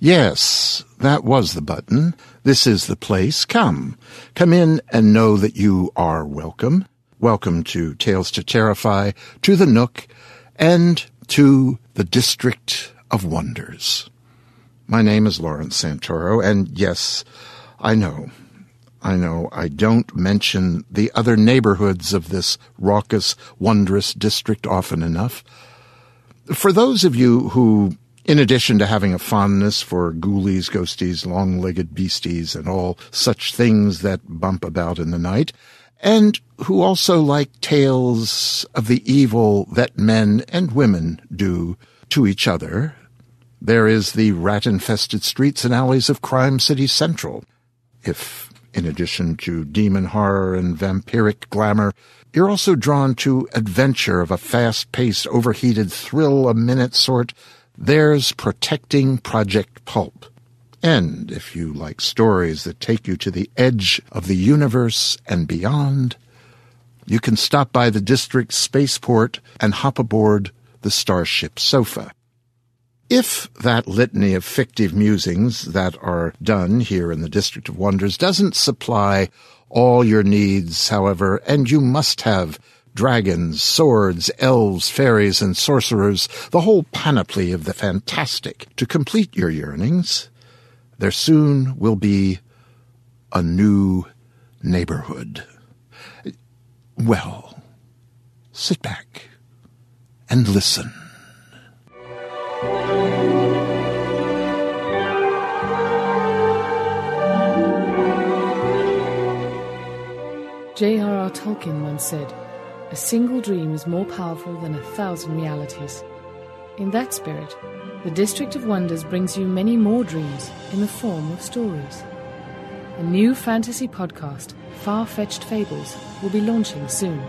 [0.00, 2.14] Yes, that was the button.
[2.42, 3.44] This is the place.
[3.44, 3.96] Come.
[4.34, 6.86] Come in and know that you are welcome.
[7.20, 10.08] Welcome to Tales to Terrify, to the Nook,
[10.56, 14.10] and to the District of Wonders.
[14.88, 17.24] My name is Lawrence Santoro, and yes,
[17.78, 18.30] I know.
[19.00, 25.44] I know I don't mention the other neighborhoods of this raucous, wondrous district often enough.
[26.52, 31.94] For those of you who in addition to having a fondness for ghoulies, ghosties, long-legged
[31.94, 35.52] beasties, and all such things that bump about in the night,
[36.00, 41.76] and who also like tales of the evil that men and women do
[42.10, 42.94] to each other,
[43.60, 47.44] there is the rat-infested streets and alleys of Crime City Central.
[48.02, 51.92] If, in addition to demon horror and vampiric glamour,
[52.34, 57.32] you're also drawn to adventure of a fast-paced, overheated, thrill-a-minute sort,
[57.76, 60.26] there's Protecting Project Pulp.
[60.82, 65.48] And if you like stories that take you to the edge of the universe and
[65.48, 66.16] beyond,
[67.06, 70.50] you can stop by the district spaceport and hop aboard
[70.82, 72.12] the Starship Sofa.
[73.10, 78.16] If that litany of fictive musings that are done here in the District of Wonders
[78.16, 79.28] doesn't supply
[79.68, 82.58] all your needs, however, and you must have
[82.94, 89.50] dragons, swords, elves, fairies, and sorcerers, the whole panoply of the fantastic to complete your
[89.50, 90.30] yearnings,
[90.98, 92.38] there soon will be
[93.32, 94.04] a new
[94.62, 95.44] neighborhood.
[96.96, 97.62] Well,
[98.52, 99.28] sit back
[100.30, 100.92] and listen.
[110.76, 111.30] J.R.R.
[111.30, 112.32] Tolkien once said,
[112.94, 116.04] A single dream is more powerful than a thousand realities.
[116.78, 117.56] In that spirit,
[118.04, 122.04] the District of Wonders brings you many more dreams in the form of stories.
[122.98, 127.20] A new fantasy podcast, Far Fetched Fables, will be launching soon.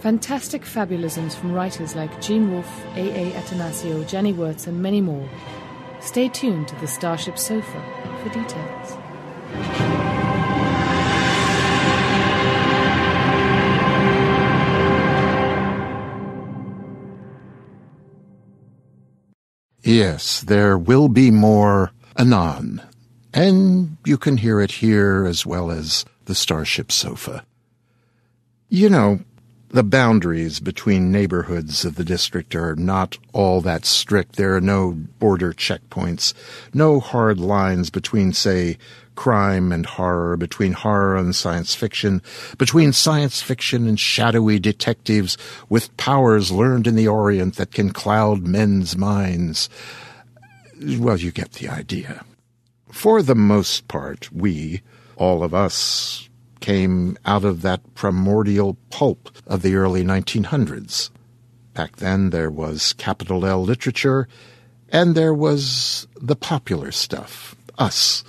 [0.00, 3.30] Fantastic fabulisms from writers like Gene Wolfe, A.A.
[3.30, 5.30] Attanasio, Jenny Wirtz, and many more.
[6.00, 7.80] Stay tuned to the Starship Sofa
[8.24, 9.93] for details.
[19.84, 22.80] Yes, there will be more anon,
[23.34, 27.44] and you can hear it here as well as the Starship Sofa.
[28.70, 29.20] You know,
[29.68, 34.36] the boundaries between neighborhoods of the district are not all that strict.
[34.36, 36.32] There are no border checkpoints,
[36.72, 38.78] no hard lines between, say,
[39.14, 42.22] crime and horror, between horror and science fiction,
[42.58, 45.36] between science fiction and shadowy detectives
[45.68, 49.68] with powers learned in the Orient that can cloud men's minds.
[50.98, 52.24] Well, you get the idea.
[52.90, 54.82] For the most part, we,
[55.16, 56.28] all of us
[56.60, 61.10] came out of that primordial pulp of the early 1900s.
[61.74, 64.28] Back then, there was capital L literature,
[64.88, 68.22] and there was the popular stuff, us.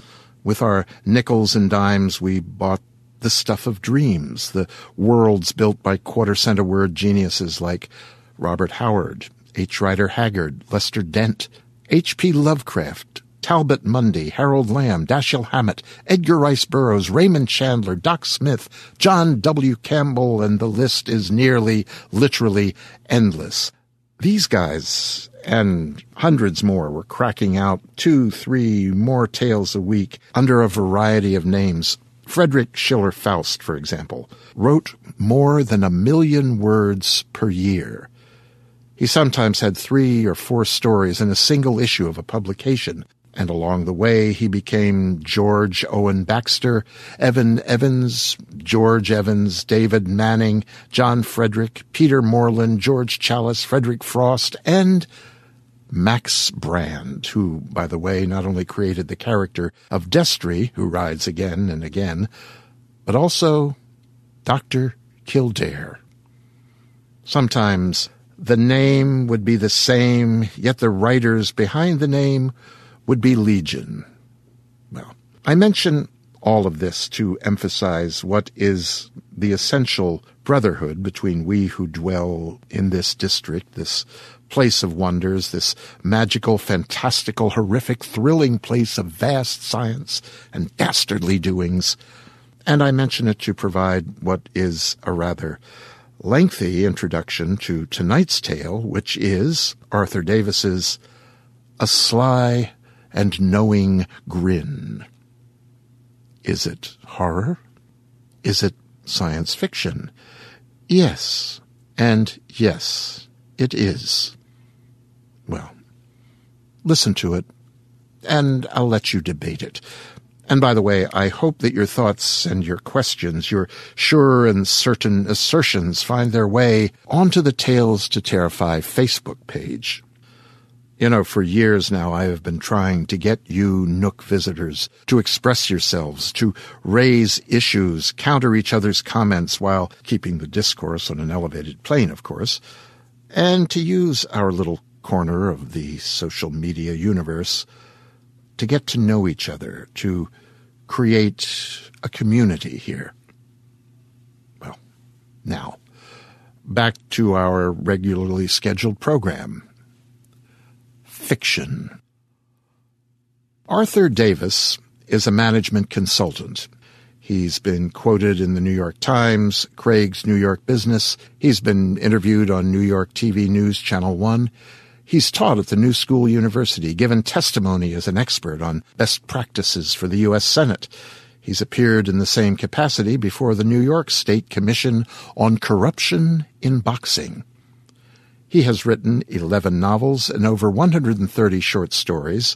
[0.45, 2.80] With our nickels and dimes, we bought
[3.21, 7.89] the stuff of dreams, the worlds built by quarter cent a word geniuses like
[8.38, 9.81] Robert Howard, H.
[9.81, 11.50] Rider Haggard, Lester Dent,
[11.89, 12.31] H.P.
[12.31, 18.69] Lovecraft, Talbot Mundy, Harold Lamb, Dashiell Hammett, Edgar Rice Burroughs, Raymond Chandler, Doc Smith,
[19.00, 19.75] John W.
[19.77, 22.75] Campbell, and the list is nearly, literally
[23.09, 23.71] endless.
[24.19, 30.62] These guys and hundreds more were cracking out two, three more tales a week under
[30.62, 31.97] a variety of names.
[32.25, 38.09] Frederick Schiller Faust, for example, wrote more than a million words per year.
[38.95, 43.06] He sometimes had three or four stories in a single issue of a publication,
[43.36, 46.86] and along the way he became George Owen Baxter,
[47.20, 55.06] Evan Evans, George Evans, David Manning, John Frederick, Peter Morland, George Challis, Frederick Frost, and
[55.92, 61.28] Max Brand, who, by the way, not only created the character of Destry, who rides
[61.28, 62.28] again and again,
[63.06, 63.76] but also
[64.44, 64.96] Dr.
[65.26, 66.00] Kildare.
[67.24, 72.52] Sometimes the name would be the same, yet the writers behind the name
[73.06, 74.06] would be legion.
[74.92, 75.16] Well,
[75.46, 76.07] I mention
[76.42, 82.92] all of this to emphasize what is the essential brotherhood between we who dwell in
[82.92, 84.06] this district, this
[84.50, 90.22] place of wonders, this magical, fantastical, horrific, thrilling place of vast science
[90.54, 91.98] and dastardly doings.
[92.68, 95.60] And I mention it to provide what is a rather
[96.19, 101.00] lengthy introduction to tonight's tale, which is Arthur Davis's
[101.80, 102.72] A Sly
[103.15, 105.06] and knowing grin.
[106.44, 107.57] Is it horror?
[108.44, 108.75] Is it
[109.06, 110.12] science fiction?
[110.88, 111.62] Yes,
[111.97, 113.27] and yes,
[113.57, 114.38] it is.
[115.47, 115.71] Well,
[116.83, 117.45] listen to it,
[118.27, 119.81] and I'll let you debate it.
[120.47, 124.67] And by the way, I hope that your thoughts and your questions, your sure and
[124.67, 130.03] certain assertions find their way onto the Tales to Terrify Facebook page.
[130.97, 135.19] You know, for years now, I have been trying to get you Nook visitors to
[135.19, 136.53] express yourselves, to
[136.86, 142.24] raise issues, counter each other's comments while keeping the discourse on an elevated plane, of
[142.24, 142.62] course,
[143.30, 147.65] and to use our little corner of the social media universe
[148.56, 150.30] to get to know each other, to
[150.88, 153.13] create a community here.
[154.62, 154.80] Well,
[155.44, 155.77] now,
[156.63, 159.69] back to our regularly scheduled program
[161.25, 162.00] fiction.
[163.68, 164.77] Arthur Davis
[165.07, 166.68] is a management consultant.
[167.19, 171.18] He's been quoted in the New York Times, Crain's New York Business.
[171.39, 174.51] He's been interviewed on New York TV News Channel 1.
[175.04, 179.95] He's taught at the New School University, given testimony as an expert on best practices
[179.95, 180.45] for the U.S.
[180.45, 180.88] Senate.
[181.42, 186.81] He's appeared in the same capacity before the New York State Commission on Corruption in
[186.81, 187.44] Boxing.
[188.56, 192.56] He has written 11 novels and over 130 short stories,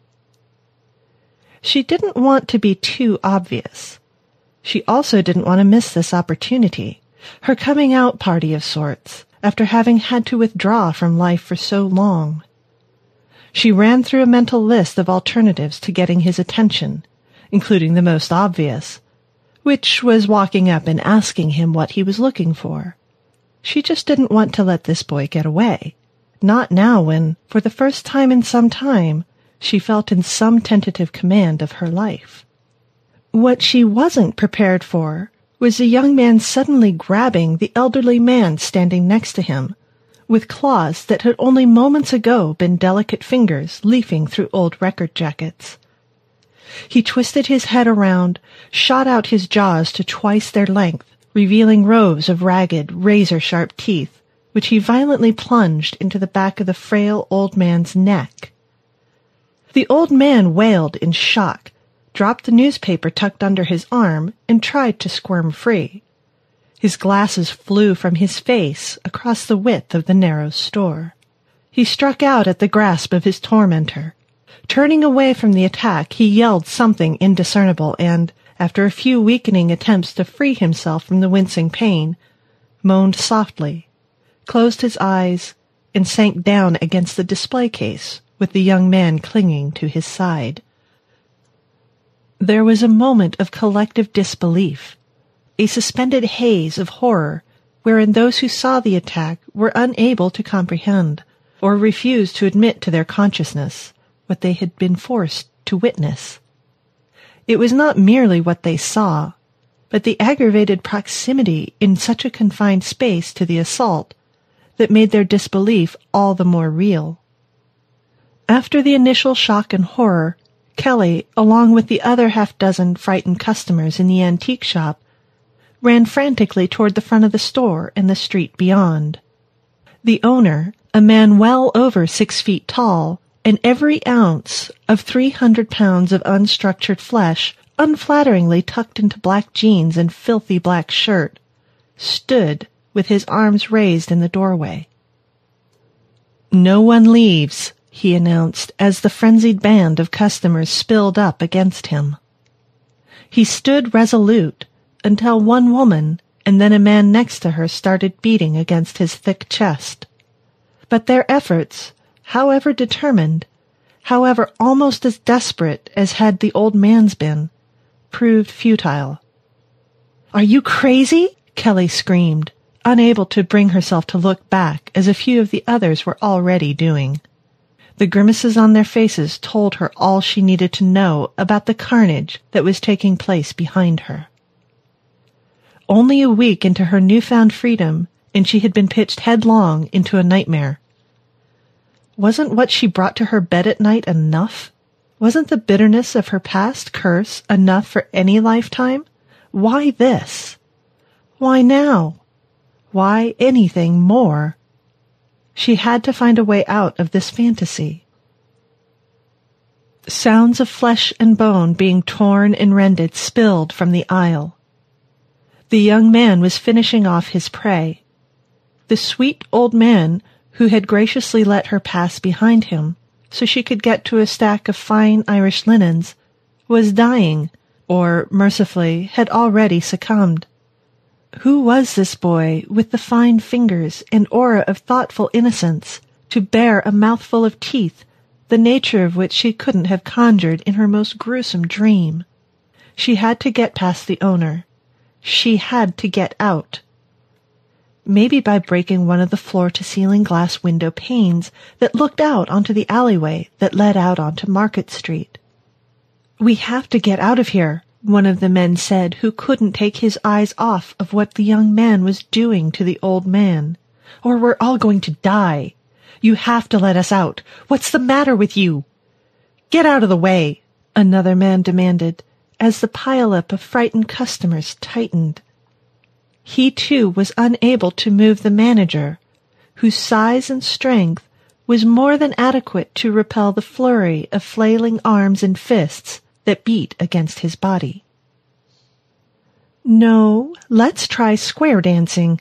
[1.62, 4.00] She didn't want to be too obvious.
[4.60, 7.00] She also didn't want to miss this opportunity,
[7.42, 11.86] her coming out party of sorts, after having had to withdraw from life for so
[11.86, 12.42] long.
[13.52, 17.04] She ran through a mental list of alternatives to getting his attention,
[17.50, 19.00] including the most obvious,
[19.62, 22.96] which was walking up and asking him what he was looking for.
[23.62, 25.96] She just didn't want to let this boy get away.
[26.42, 29.24] Not now when, for the first time in some time,
[29.58, 32.44] she felt in some tentative command of her life.
[33.30, 39.08] What she wasn't prepared for was the young man suddenly grabbing the elderly man standing
[39.08, 39.74] next to him,
[40.28, 45.78] with claws that had only moments ago been delicate fingers leafing through old record jackets.
[46.88, 48.38] He twisted his head around,
[48.70, 54.20] shot out his jaws to twice their length, revealing rows of ragged, razor-sharp teeth,
[54.52, 58.52] which he violently plunged into the back of the frail old man's neck.
[59.72, 61.72] The old man wailed in shock,
[62.16, 66.02] dropped the newspaper tucked under his arm, and tried to squirm free.
[66.78, 71.14] His glasses flew from his face across the width of the narrow store.
[71.70, 74.14] He struck out at the grasp of his tormentor.
[74.66, 80.14] Turning away from the attack, he yelled something indiscernible and, after a few weakening attempts
[80.14, 82.16] to free himself from the wincing pain,
[82.82, 83.88] moaned softly,
[84.46, 85.54] closed his eyes,
[85.94, 90.62] and sank down against the display case with the young man clinging to his side.
[92.38, 94.96] There was a moment of collective disbelief,
[95.58, 97.42] a suspended haze of horror
[97.82, 101.22] wherein those who saw the attack were unable to comprehend
[101.62, 103.94] or refused to admit to their consciousness
[104.26, 106.38] what they had been forced to witness.
[107.46, 109.32] It was not merely what they saw,
[109.88, 114.14] but the aggravated proximity in such a confined space to the assault
[114.76, 117.18] that made their disbelief all the more real.
[118.48, 120.36] After the initial shock and horror,
[120.76, 125.00] Kelly, along with the other half dozen frightened customers in the antique shop,
[125.82, 129.18] ran frantically toward the front of the store and the street beyond.
[130.04, 135.70] The owner, a man well over six feet tall, and every ounce of three hundred
[135.70, 141.38] pounds of unstructured flesh unflatteringly tucked into black jeans and filthy black shirt,
[141.96, 144.88] stood with his arms raised in the doorway.
[146.50, 152.14] No one leaves, he announced as the frenzied band of customers spilled up against him.
[153.30, 154.66] He stood resolute
[155.02, 159.46] until one woman and then a man next to her started beating against his thick
[159.48, 160.06] chest.
[160.90, 163.46] But their efforts, however determined,
[164.02, 167.48] however almost as desperate as had the old man's been,
[168.10, 169.22] proved futile.
[170.34, 171.38] Are you crazy?
[171.54, 172.52] Kelly screamed,
[172.84, 176.74] unable to bring herself to look back as a few of the others were already
[176.74, 177.22] doing.
[177.98, 182.40] The grimaces on their faces told her all she needed to know about the carnage
[182.50, 184.28] that was taking place behind her.
[185.88, 190.22] Only a week into her newfound freedom, and she had been pitched headlong into a
[190.22, 190.78] nightmare.
[192.18, 194.72] Wasn't what she brought to her bed at night enough?
[195.18, 199.06] Wasn't the bitterness of her past curse enough for any lifetime?
[199.52, 200.58] Why this?
[201.38, 202.16] Why now?
[202.92, 204.56] Why anything more?
[205.56, 208.04] She had to find a way out of this fantasy.
[210.06, 214.58] Sounds of flesh and bone being torn and rended spilled from the aisle.
[215.70, 218.02] The young man was finishing off his prey.
[218.88, 220.22] The sweet old man
[220.52, 222.96] who had graciously let her pass behind him
[223.30, 226.14] so she could get to a stack of fine Irish linens,
[226.68, 227.50] was dying,
[227.88, 230.46] or, mercifully, had already succumbed.
[231.40, 236.00] Who was this boy with the fine fingers and aura of thoughtful innocence
[236.30, 238.04] to bear a mouthful of teeth,
[238.48, 242.24] the nature of which she couldn't have conjured in her most gruesome dream?
[242.94, 244.64] She had to get past the owner.
[245.20, 246.80] She had to get out
[248.06, 251.50] maybe by breaking one of the floor-to-ceiling glass window panes
[251.80, 255.38] that looked out onto the alleyway that led out onto Market Street.
[256.38, 259.96] We have to get out of here, one of the men said who couldn't take
[259.96, 263.76] his eyes off of what the young man was doing to the old man.
[264.22, 265.74] Or we're all going to die.
[266.20, 267.42] You have to let us out.
[267.68, 268.84] What's the matter with you?
[269.70, 270.62] Get out of the way,
[270.94, 272.22] another man demanded,
[272.60, 275.42] as the pileup of frightened customers tightened.
[276.42, 279.18] He too was unable to move the manager,
[279.76, 281.26] whose size and strength
[281.66, 286.94] was more than adequate to repel the flurry of flailing arms and fists that beat
[286.98, 288.02] against his body.
[289.84, 292.40] No, let's try square dancing,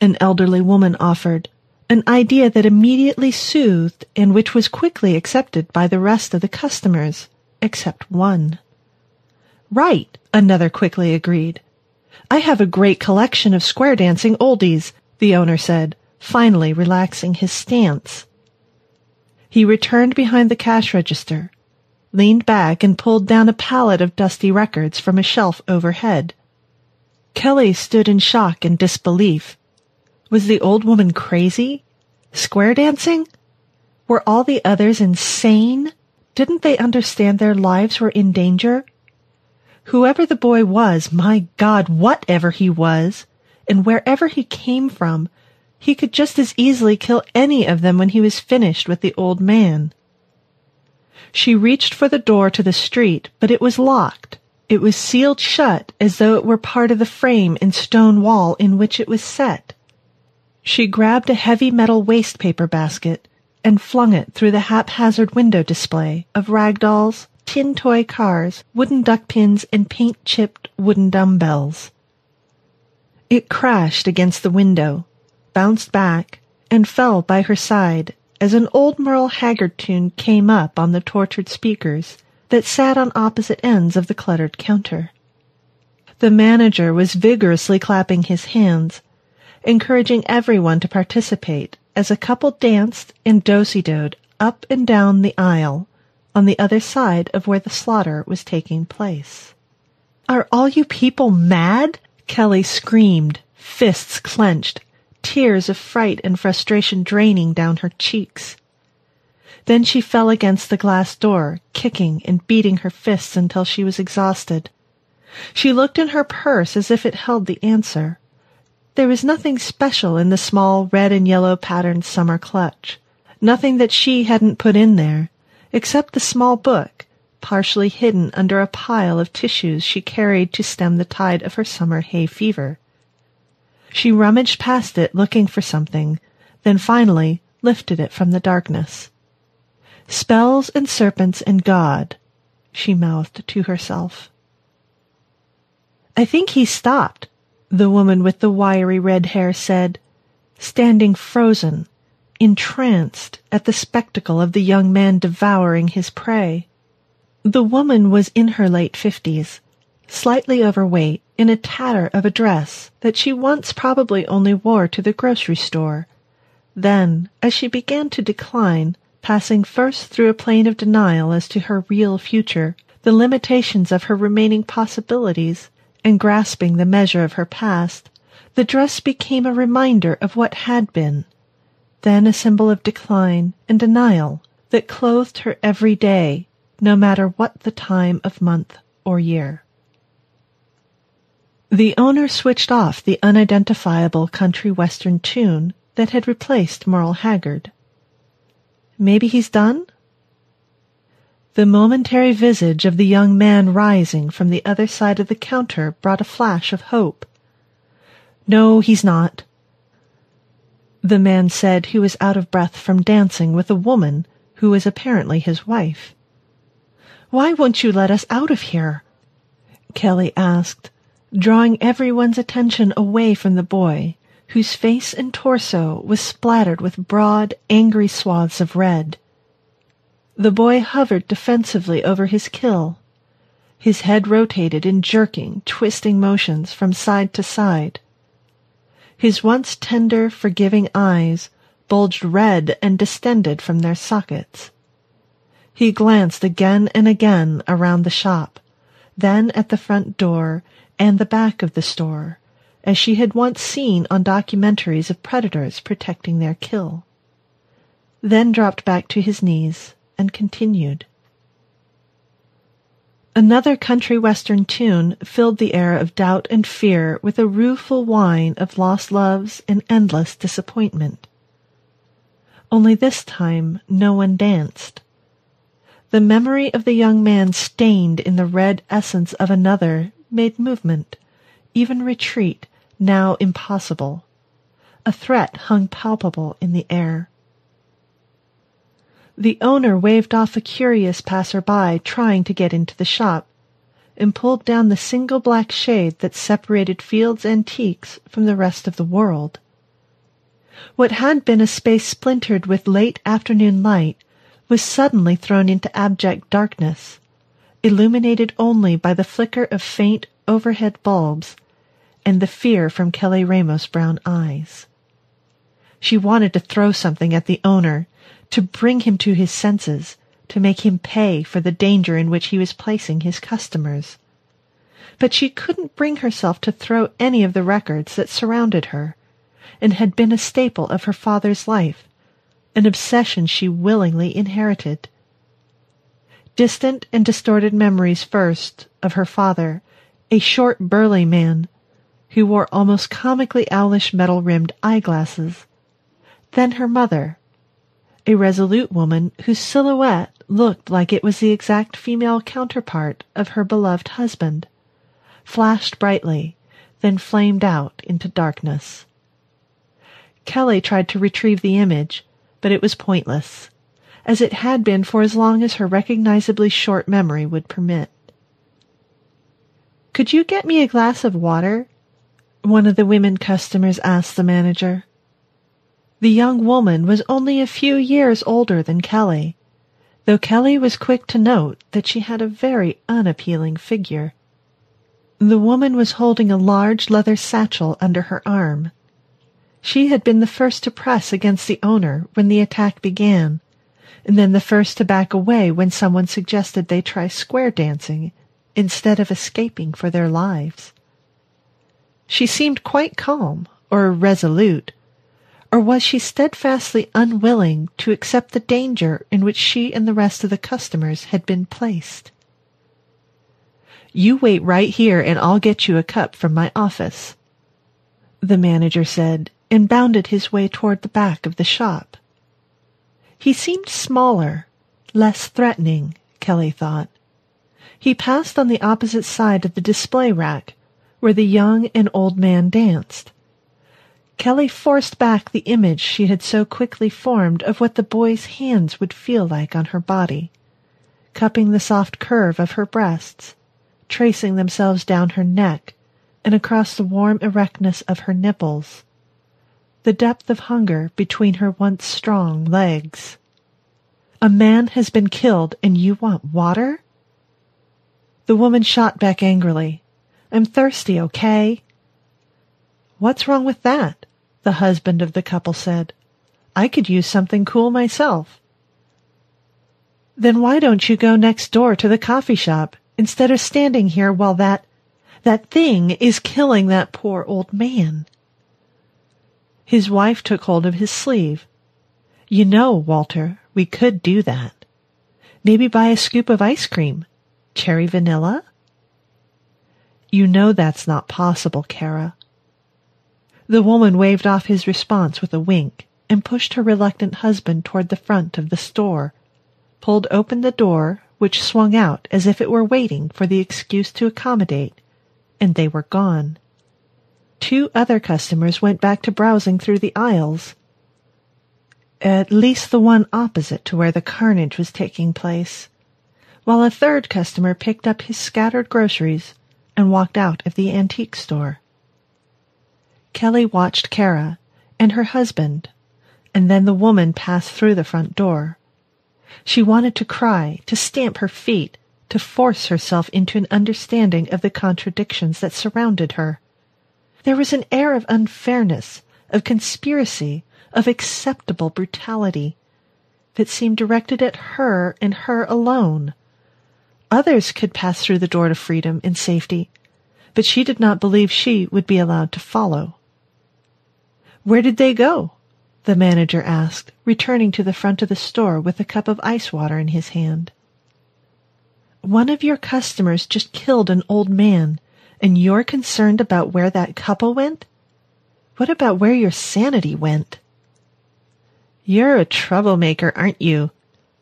[0.00, 1.48] an elderly woman offered,
[1.88, 6.48] an idea that immediately soothed and which was quickly accepted by the rest of the
[6.48, 7.28] customers,
[7.62, 8.58] except one.
[9.70, 11.60] Right, another quickly agreed.
[12.30, 17.52] I have a great collection of square dancing oldies, the owner said, finally relaxing his
[17.52, 18.26] stance.
[19.48, 21.50] He returned behind the cash register,
[22.12, 26.34] leaned back and pulled down a pallet of dusty records from a shelf overhead.
[27.34, 29.56] Kelly stood in shock and disbelief.
[30.30, 31.84] Was the old woman crazy?
[32.32, 33.26] Square dancing?
[34.08, 35.92] Were all the others insane?
[36.34, 38.84] Didn't they understand their lives were in danger?
[39.84, 43.26] Whoever the boy was, my God, whatever he was,
[43.68, 45.28] and wherever he came from,
[45.78, 49.14] he could just as easily kill any of them when he was finished with the
[49.16, 49.92] old man.
[51.32, 54.38] She reached for the door to the street, but it was locked.
[54.68, 58.54] It was sealed shut as though it were part of the frame and stone wall
[58.58, 59.72] in which it was set.
[60.62, 63.26] She grabbed a heavy metal waste paper basket
[63.64, 69.02] and flung it through the haphazard window display of rag dolls, tin toy cars, wooden
[69.02, 71.90] duck pins, and paint-chipped wooden dumbbells.
[73.28, 75.04] It crashed against the window,
[75.52, 76.40] bounced back,
[76.70, 81.00] and fell by her side as an old Merle Haggard tune came up on the
[81.00, 82.16] tortured speakers
[82.48, 85.10] that sat on opposite ends of the cluttered counter.
[86.20, 89.02] The manager was vigorously clapping his hands,
[89.62, 95.86] encouraging everyone to participate as a couple danced and dosy-doed up and down the aisle
[96.34, 99.54] on the other side of where the slaughter was taking place.
[100.28, 101.98] Are all you people mad?
[102.26, 104.80] Kelly screamed, fists clenched,
[105.22, 108.56] tears of fright and frustration draining down her cheeks.
[109.66, 113.98] Then she fell against the glass door, kicking and beating her fists until she was
[113.98, 114.70] exhausted.
[115.54, 118.18] She looked in her purse as if it held the answer.
[118.96, 122.98] There was nothing special in the small red and yellow patterned summer clutch,
[123.40, 125.30] nothing that she hadn't put in there,
[125.72, 127.06] except the small book,
[127.40, 131.64] partially hidden under a pile of tissues she carried to stem the tide of her
[131.64, 132.78] summer hay fever.
[133.92, 136.20] She rummaged past it looking for something,
[136.62, 139.10] then finally lifted it from the darkness.
[140.08, 142.16] Spells and serpents and God,
[142.72, 144.30] she mouthed to herself.
[146.16, 147.28] I think he stopped,
[147.68, 149.98] the woman with the wiry red hair said,
[150.58, 151.86] standing frozen
[152.40, 156.66] entranced at the spectacle of the young man devouring his prey.
[157.42, 159.60] The woman was in her late fifties,
[160.12, 165.00] slightly overweight, in a tatter of a dress that she once probably only wore to
[165.00, 166.06] the grocery store.
[166.74, 171.60] Then, as she began to decline, passing first through a plane of denial as to
[171.60, 175.70] her real future, the limitations of her remaining possibilities,
[176.04, 178.10] and grasping the measure of her past,
[178.54, 181.24] the dress became a reminder of what had been,
[182.02, 186.46] then a symbol of decline and denial that clothed her every day,
[186.80, 189.62] no matter what the time of month or year.
[191.72, 197.70] The owner switched off the unidentifiable country western tune that had replaced Merle Haggard.
[198.98, 199.86] Maybe he's done?
[201.54, 205.92] The momentary visage of the young man rising from the other side of the counter
[206.02, 207.24] brought a flash of hope.
[208.48, 209.44] No, he's not.
[211.02, 214.86] The man said he was out of breath from dancing with a woman who was
[214.86, 216.16] apparently his wife.
[217.30, 219.04] Why won't you let us out of here?
[219.94, 220.90] Kelly asked,
[221.36, 224.16] drawing everyone's attention away from the boy,
[224.48, 229.16] whose face and torso was splattered with broad, angry swaths of red.
[230.36, 232.98] The boy hovered defensively over his kill.
[233.78, 238.00] His head rotated in jerking, twisting motions from side to side.
[239.16, 241.50] His once tender, forgiving eyes
[241.88, 244.70] bulged red and distended from their sockets.
[245.74, 248.60] He glanced again and again around the shop,
[249.16, 250.62] then at the front door
[251.00, 252.38] and the back of the store,
[252.84, 257.04] as she had once seen on documentaries of predators protecting their kill.
[258.20, 261.06] Then dropped back to his knees and continued.
[263.34, 268.52] Another country western tune filled the air of doubt and fear with a rueful whine
[268.58, 271.26] of lost loves and endless disappointment.
[272.70, 275.00] Only this time no one danced.
[276.10, 281.16] The memory of the young man stained in the red essence of another made movement,
[281.74, 282.66] even retreat,
[282.98, 284.24] now impossible.
[285.06, 287.28] A threat hung palpable in the air.
[289.38, 293.46] The owner waved off a curious passer-by trying to get into the shop,
[294.16, 298.96] and pulled down the single black shade that separated Field's Antiques from the rest of
[298.96, 299.58] the world.
[300.96, 304.18] What had been a space splintered with late afternoon light
[304.68, 307.19] was suddenly thrown into abject darkness,
[307.82, 311.56] illuminated only by the flicker of faint overhead bulbs
[312.24, 314.86] and the fear from Kelly Ramos' brown eyes.
[316.00, 318.06] She wanted to throw something at the owner,
[318.50, 320.16] to bring him to his senses,
[320.48, 324.16] to make him pay for the danger in which he was placing his customers.
[325.18, 329.14] But she couldn't bring herself to throw any of the records that surrounded her,
[329.78, 332.08] and had been a staple of her father's life,
[332.74, 335.09] an obsession she willingly inherited.
[336.60, 339.80] Distant and distorted memories first of her father,
[340.30, 341.68] a short burly man
[342.32, 345.64] who wore almost comically owlish metal-rimmed eyeglasses.
[346.50, 347.38] Then her mother,
[348.26, 353.64] a resolute woman whose silhouette looked like it was the exact female counterpart of her
[353.64, 354.68] beloved husband,
[355.46, 356.56] flashed brightly,
[357.00, 359.06] then flamed out into darkness.
[360.44, 362.26] Kelly tried to retrieve the image,
[362.60, 363.70] but it was pointless
[364.24, 368.10] as it had been for as long as her recognizably short memory would permit.
[370.12, 371.86] Could you get me a glass of water?
[372.62, 375.04] One of the women customers asked the manager.
[376.20, 379.56] The young woman was only a few years older than Kelly,
[380.26, 384.34] though Kelly was quick to note that she had a very unappealing figure.
[385.38, 388.92] The woman was holding a large leather satchel under her arm.
[389.80, 393.60] She had been the first to press against the owner when the attack began,
[394.30, 398.30] and then the first to back away when someone suggested they try square dancing
[398.76, 400.92] instead of escaping for their lives.
[402.28, 404.92] She seemed quite calm, or resolute,
[405.72, 410.44] or was she steadfastly unwilling to accept the danger in which she and the rest
[410.44, 412.30] of the customers had been placed?
[414.12, 417.34] You wait right here and I'll get you a cup from my office,
[418.38, 422.16] the manager said, and bounded his way toward the back of the shop.
[423.40, 424.66] He seemed smaller,
[425.14, 427.08] less threatening, Kelly thought.
[427.98, 430.74] He passed on the opposite side of the display rack,
[431.20, 433.32] where the young and old man danced.
[434.36, 439.00] Kelly forced back the image she had so quickly formed of what the boy's hands
[439.00, 440.50] would feel like on her body,
[441.32, 443.54] cupping the soft curve of her breasts,
[444.10, 445.94] tracing themselves down her neck
[446.44, 449.02] and across the warm erectness of her nipples
[450.02, 453.36] the depth of hunger between her once strong legs.
[454.40, 457.02] A man has been killed and you want water?
[458.46, 460.02] The woman shot back angrily.
[460.50, 461.82] I'm thirsty, okay?
[463.18, 464.24] What's wrong with that?
[464.62, 466.14] The husband of the couple said.
[466.74, 468.60] I could use something cool myself.
[470.36, 474.32] Then why don't you go next door to the coffee shop instead of standing here
[474.32, 474.86] while that
[475.42, 478.26] that thing is killing that poor old man?
[479.84, 481.66] His wife took hold of his sleeve.
[482.48, 484.84] You know, Walter, we could do that.
[485.62, 487.24] Maybe buy a scoop of ice cream.
[487.74, 488.64] Cherry vanilla?
[490.30, 492.34] You know that's not possible, Kara.
[493.66, 498.08] The woman waved off his response with a wink and pushed her reluctant husband toward
[498.08, 499.32] the front of the store,
[500.00, 504.12] pulled open the door, which swung out as if it were waiting for the excuse
[504.12, 505.00] to accommodate,
[505.60, 506.58] and they were gone.
[507.60, 510.74] Two other customers went back to browsing through the aisles.
[512.20, 515.88] At least the one opposite to where the carnage was taking place,
[516.64, 519.54] while a third customer picked up his scattered groceries
[519.96, 521.78] and walked out of the antique store.
[523.32, 524.58] Kelly watched Kara
[524.98, 525.88] and her husband,
[526.54, 528.78] and then the woman passed through the front door.
[529.64, 531.96] She wanted to cry, to stamp her feet,
[532.28, 536.60] to force herself into an understanding of the contradictions that surrounded her.
[537.44, 542.76] There was an air of unfairness, of conspiracy, of acceptable brutality
[543.54, 546.34] that seemed directed at her and her alone.
[547.30, 549.88] Others could pass through the door to freedom in safety,
[550.54, 553.16] but she did not believe she would be allowed to follow.
[554.64, 555.52] Where did they go?
[556.04, 559.72] the manager asked, returning to the front of the store with a cup of ice
[559.72, 560.72] water in his hand.
[562.22, 564.98] One of your customers just killed an old man,
[565.40, 567.86] and you're concerned about where that couple went?
[568.76, 570.58] What about where your sanity went?
[572.04, 573.90] You're a troublemaker, aren't you?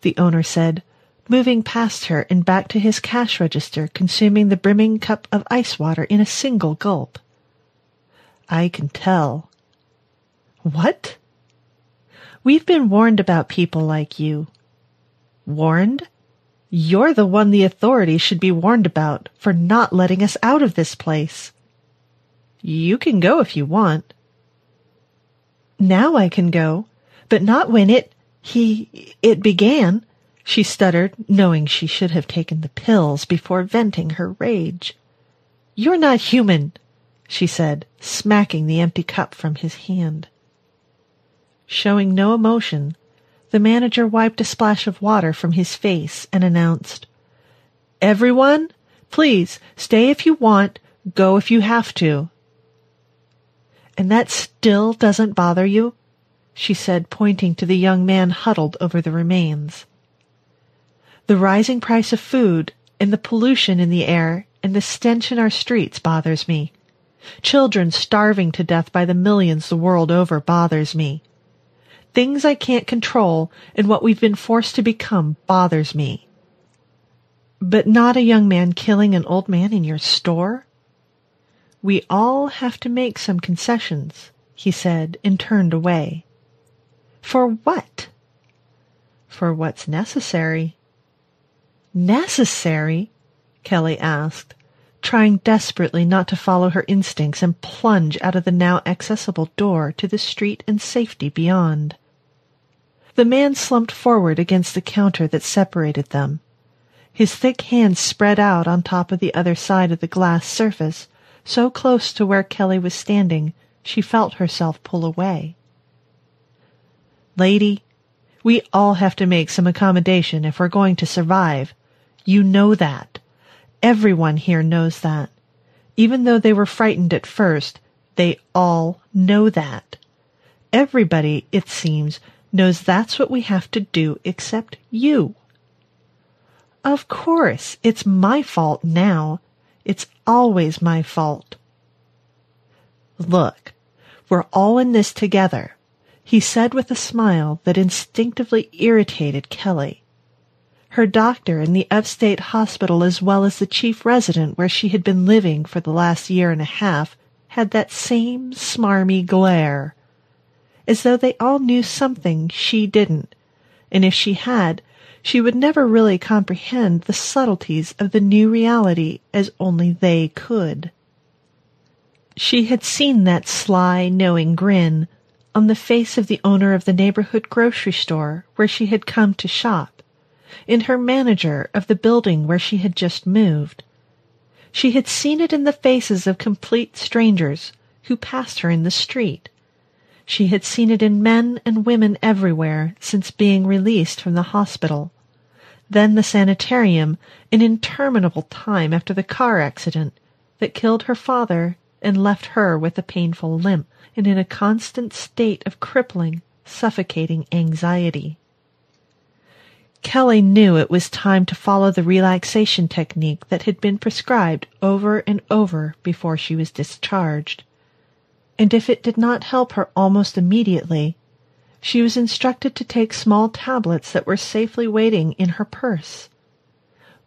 [0.03, 0.83] the owner said,
[1.29, 5.79] moving past her and back to his cash register, consuming the brimming cup of ice
[5.79, 7.19] water in a single gulp.
[8.49, 9.51] I can tell.
[10.63, 11.17] What?
[12.45, 14.47] We've been warned about people like you.
[15.45, 16.09] Warned?
[16.71, 20.75] You're the one the authorities should be warned about for not letting us out of
[20.75, 21.53] this place.
[22.61, 24.13] You can go if you want.
[25.79, 26.87] Now I can go,
[27.29, 30.05] but not when it, he, it began
[30.49, 34.97] she stuttered, knowing she should have taken the pills before venting her rage.
[35.75, 36.73] You're not human,
[37.29, 40.27] she said, smacking the empty cup from his hand.
[41.67, 42.97] Showing no emotion,
[43.51, 47.07] the manager wiped a splash of water from his face and announced,
[48.01, 48.71] Everyone,
[49.11, 50.79] please stay if you want,
[51.15, 52.29] go if you have to.
[53.97, 55.95] And that still doesn't bother you?
[56.55, 59.87] she said, pointing to the young man huddled over the remains.
[61.27, 65.39] The rising price of food and the pollution in the air and the stench in
[65.39, 66.73] our streets bothers me.
[67.43, 71.23] Children starving to death by the millions the world over bothers me.
[72.15, 76.27] Things I can't control and what we've been forced to become bothers me.
[77.61, 80.67] But not a young man killing an old man in your store?
[81.83, 86.25] We all have to make some concessions, he said and turned away.
[87.21, 88.09] For what?
[89.29, 90.77] For what's necessary.
[91.95, 93.11] Necessary?
[93.65, 94.55] Kelly asked,
[95.09, 99.91] trying desperately not to follow her instincts and plunge out of the now accessible door
[99.91, 101.97] to the street and safety beyond.
[103.15, 106.41] The man slumped forward against the counter that separated them.
[107.11, 111.09] His thick hands spread out on top of the other side of the glass surface,
[111.43, 115.57] so close to where Kelly was standing she felt herself pull away.
[117.35, 117.83] Lady,
[118.43, 121.73] we all have to make some accommodation if we're going to survive,
[122.27, 123.18] you know that.
[123.83, 125.31] Everyone here knows that.
[125.97, 127.81] Even though they were frightened at first,
[128.17, 129.97] they all know that.
[130.73, 132.21] Everybody, it seems,
[132.53, 135.35] knows that's what we have to do except you.
[136.85, 139.41] Of course, it's my fault now.
[139.85, 141.57] It's always my fault.
[143.19, 143.73] Look,
[144.29, 145.77] we're all in this together,
[146.23, 150.03] he said with a smile that instinctively irritated Kelly
[150.99, 155.05] her doctor in the upstate hospital as well as the chief resident where she had
[155.05, 159.95] been living for the last year and a half had that same smarmy glare,
[160.89, 163.33] as though they all knew something she didn't,
[163.93, 164.83] and if she had,
[165.23, 170.91] she would never really comprehend the subtleties of the new reality as only they could.
[172.37, 175.07] She had seen that sly, knowing grin
[175.55, 179.33] on the face of the owner of the neighborhood grocery store where she had come
[179.35, 179.98] to shop
[180.67, 183.83] in her manager of the building where she had just moved.
[184.73, 187.73] She had seen it in the faces of complete strangers
[188.05, 189.49] who passed her in the street.
[190.25, 195.11] She had seen it in men and women everywhere since being released from the hospital.
[195.91, 197.17] then the sanitarium,
[197.51, 200.13] an interminable time after the car accident
[200.59, 205.13] that killed her father and left her with a painful limp and in a constant
[205.13, 208.37] state of crippling, suffocating anxiety.
[210.03, 215.19] Kelly knew it was time to follow the relaxation technique that had been prescribed over
[215.21, 217.63] and over before she was discharged.
[218.59, 221.17] And if it did not help her almost immediately,
[221.81, 226.29] she was instructed to take small tablets that were safely waiting in her purse.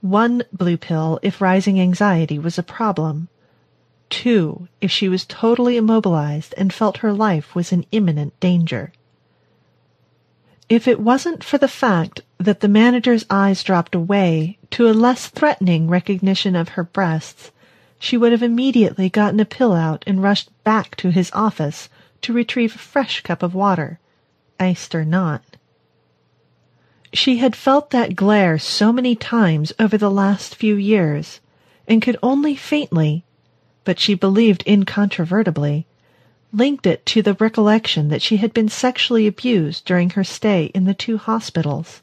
[0.01, 3.27] One blue pill if rising anxiety was a problem.
[4.10, 8.91] Two if she was totally immobilized and felt her life was in imminent danger.
[10.67, 15.27] If it wasn't for the fact that the manager's eyes dropped away to a less
[15.27, 17.51] threatening recognition of her breasts,
[17.99, 21.88] she would have immediately gotten a pill out and rushed back to his office
[22.21, 23.99] to retrieve a fresh cup of water
[24.60, 25.43] iced or not.
[27.13, 31.41] She had felt that glare so many times over the last few years,
[31.88, 33.23] and could only faintly,
[33.84, 35.86] but she believed incontrovertibly,
[36.54, 40.86] linked it to the recollection that she had been sexually abused during her stay in
[40.86, 42.01] the two hospitals,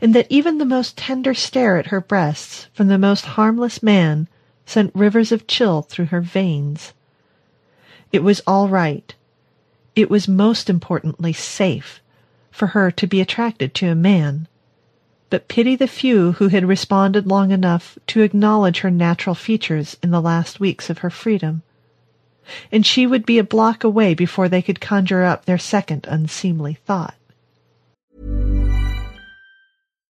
[0.00, 4.28] and that even the most tender stare at her breasts from the most harmless man
[4.66, 6.92] sent rivers of chill through her veins.
[8.12, 9.14] It was all right.
[9.94, 12.00] It was most importantly safe
[12.50, 14.48] for her to be attracted to a man.
[15.30, 20.10] But pity the few who had responded long enough to acknowledge her natural features in
[20.10, 21.62] the last weeks of her freedom.
[22.72, 26.78] And she would be a block away before they could conjure up their second unseemly
[26.86, 27.14] thought.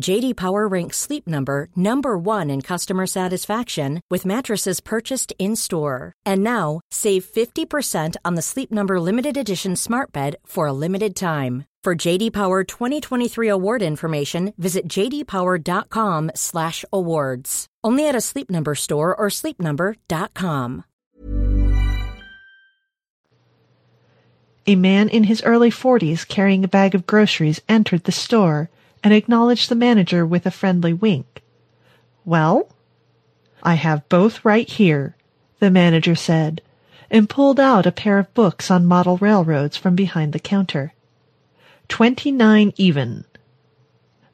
[0.00, 6.12] JD Power ranks Sleep Number number 1 in customer satisfaction with mattresses purchased in-store.
[6.24, 11.16] And now, save 50% on the Sleep Number limited edition Smart Bed for a limited
[11.16, 11.64] time.
[11.82, 17.66] For JD Power 2023 award information, visit jdpower.com/awards.
[17.84, 20.84] Only at a Sleep Number store or sleepnumber.com.
[24.66, 28.68] A man in his early forties carrying a bag of groceries entered the store
[29.06, 31.40] and acknowledged the manager with a friendly wink.
[32.24, 32.68] Well?
[33.62, 35.14] I have both right here,
[35.60, 36.60] the manager said,
[37.08, 40.92] and pulled out a pair of books on model railroads from behind the counter.
[41.86, 43.24] Twenty-nine even.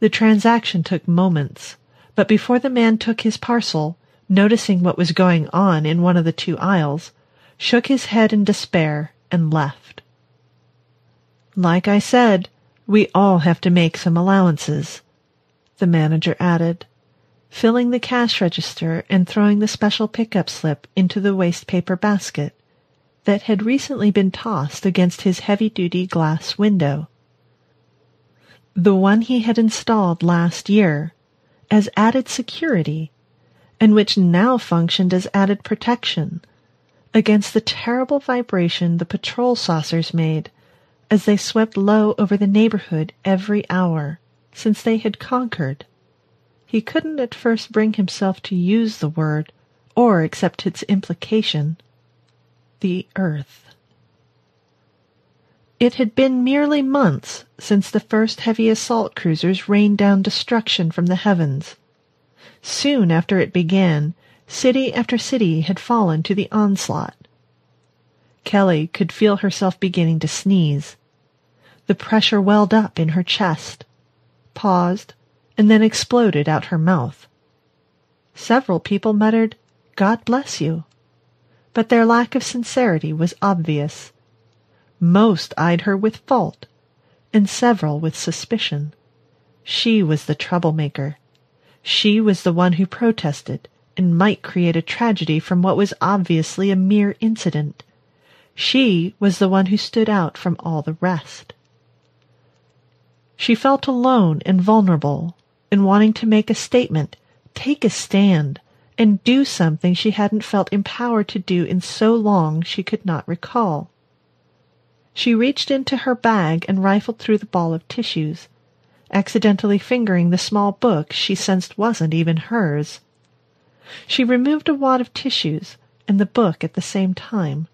[0.01, 1.77] The transaction took moments,
[2.15, 6.25] but before the man took his parcel, noticing what was going on in one of
[6.25, 7.13] the two aisles,
[7.59, 10.01] shook his head in despair and left.
[11.55, 12.49] Like I said,
[12.93, 15.01] we all have to make some allowances,
[15.79, 16.85] the manager added,
[17.49, 22.55] filling the cash register and throwing the special pickup slip into the waste paper basket
[23.25, 27.09] that had recently been tossed against his heavy-duty glass window.
[28.77, 31.15] The one he had installed last year
[31.71, 33.11] as added security
[33.81, 36.43] and which now functioned as added protection
[37.15, 40.51] against the terrible vibration the patrol saucers made
[41.13, 44.19] as they swept low over the neighborhood every hour
[44.51, 45.85] since they had conquered.
[46.65, 49.53] He couldn't at first bring himself to use the word
[49.95, 51.77] or accept its implication.
[52.81, 53.75] The earth.
[55.79, 61.09] It had been merely months since the first heavy assault cruisers rained down destruction from
[61.09, 61.77] the heavens.
[62.63, 64.15] Soon after it began,
[64.47, 67.29] city after city had fallen to the onslaught.
[68.45, 70.97] Kelly could feel herself beginning to sneeze.
[71.87, 73.85] The pressure welled up in her chest,
[74.55, 75.15] paused,
[75.59, 77.27] and then exploded out her mouth.
[78.35, 79.57] Several people muttered,
[79.97, 80.85] God bless you.
[81.75, 84.13] But their lack of sincerity was obvious.
[85.01, 86.67] Most eyed her with fault,
[87.33, 88.95] and several with suspicion.
[89.65, 91.17] She was the troublemaker.
[91.83, 96.71] She was the one who protested and might create a tragedy from what was obviously
[96.71, 97.83] a mere incident.
[98.55, 101.53] She was the one who stood out from all the rest.
[103.43, 105.37] She felt alone and vulnerable
[105.73, 107.17] and wanting to make a statement,
[107.55, 108.61] take a stand,
[108.97, 113.27] and do something she hadn't felt empowered to do in so long she could not
[113.27, 113.91] recall.
[115.13, 118.47] She reached into her bag and rifled through the ball of tissues,
[119.11, 123.01] accidentally fingering the small book she sensed wasn't even hers.
[124.07, 125.77] She removed a wad of tissues
[126.07, 127.67] and the book at the same time.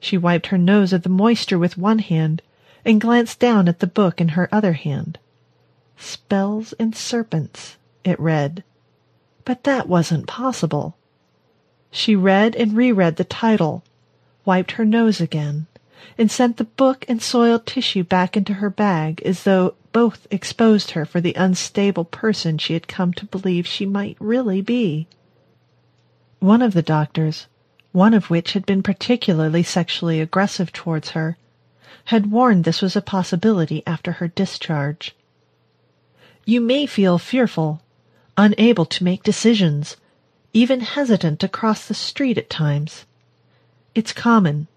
[0.00, 2.42] She wiped her nose of the moisture with one hand
[2.86, 5.18] and glanced down at the book in her other hand.
[5.96, 8.62] Spells and Serpents, it read.
[9.44, 10.96] But that wasn't possible.
[11.90, 13.82] She read and reread the title,
[14.44, 15.66] wiped her nose again,
[16.16, 20.92] and sent the book and soiled tissue back into her bag as though both exposed
[20.92, 25.08] her for the unstable person she had come to believe she might really be.
[26.38, 27.46] One of the doctors,
[27.90, 31.36] one of which had been particularly sexually aggressive towards her,
[32.06, 35.14] had warned this was a possibility after her discharge.
[36.44, 37.82] You may feel fearful,
[38.36, 39.96] unable to make decisions,
[40.52, 43.06] even hesitant to cross the street at times.
[43.94, 44.68] It's common,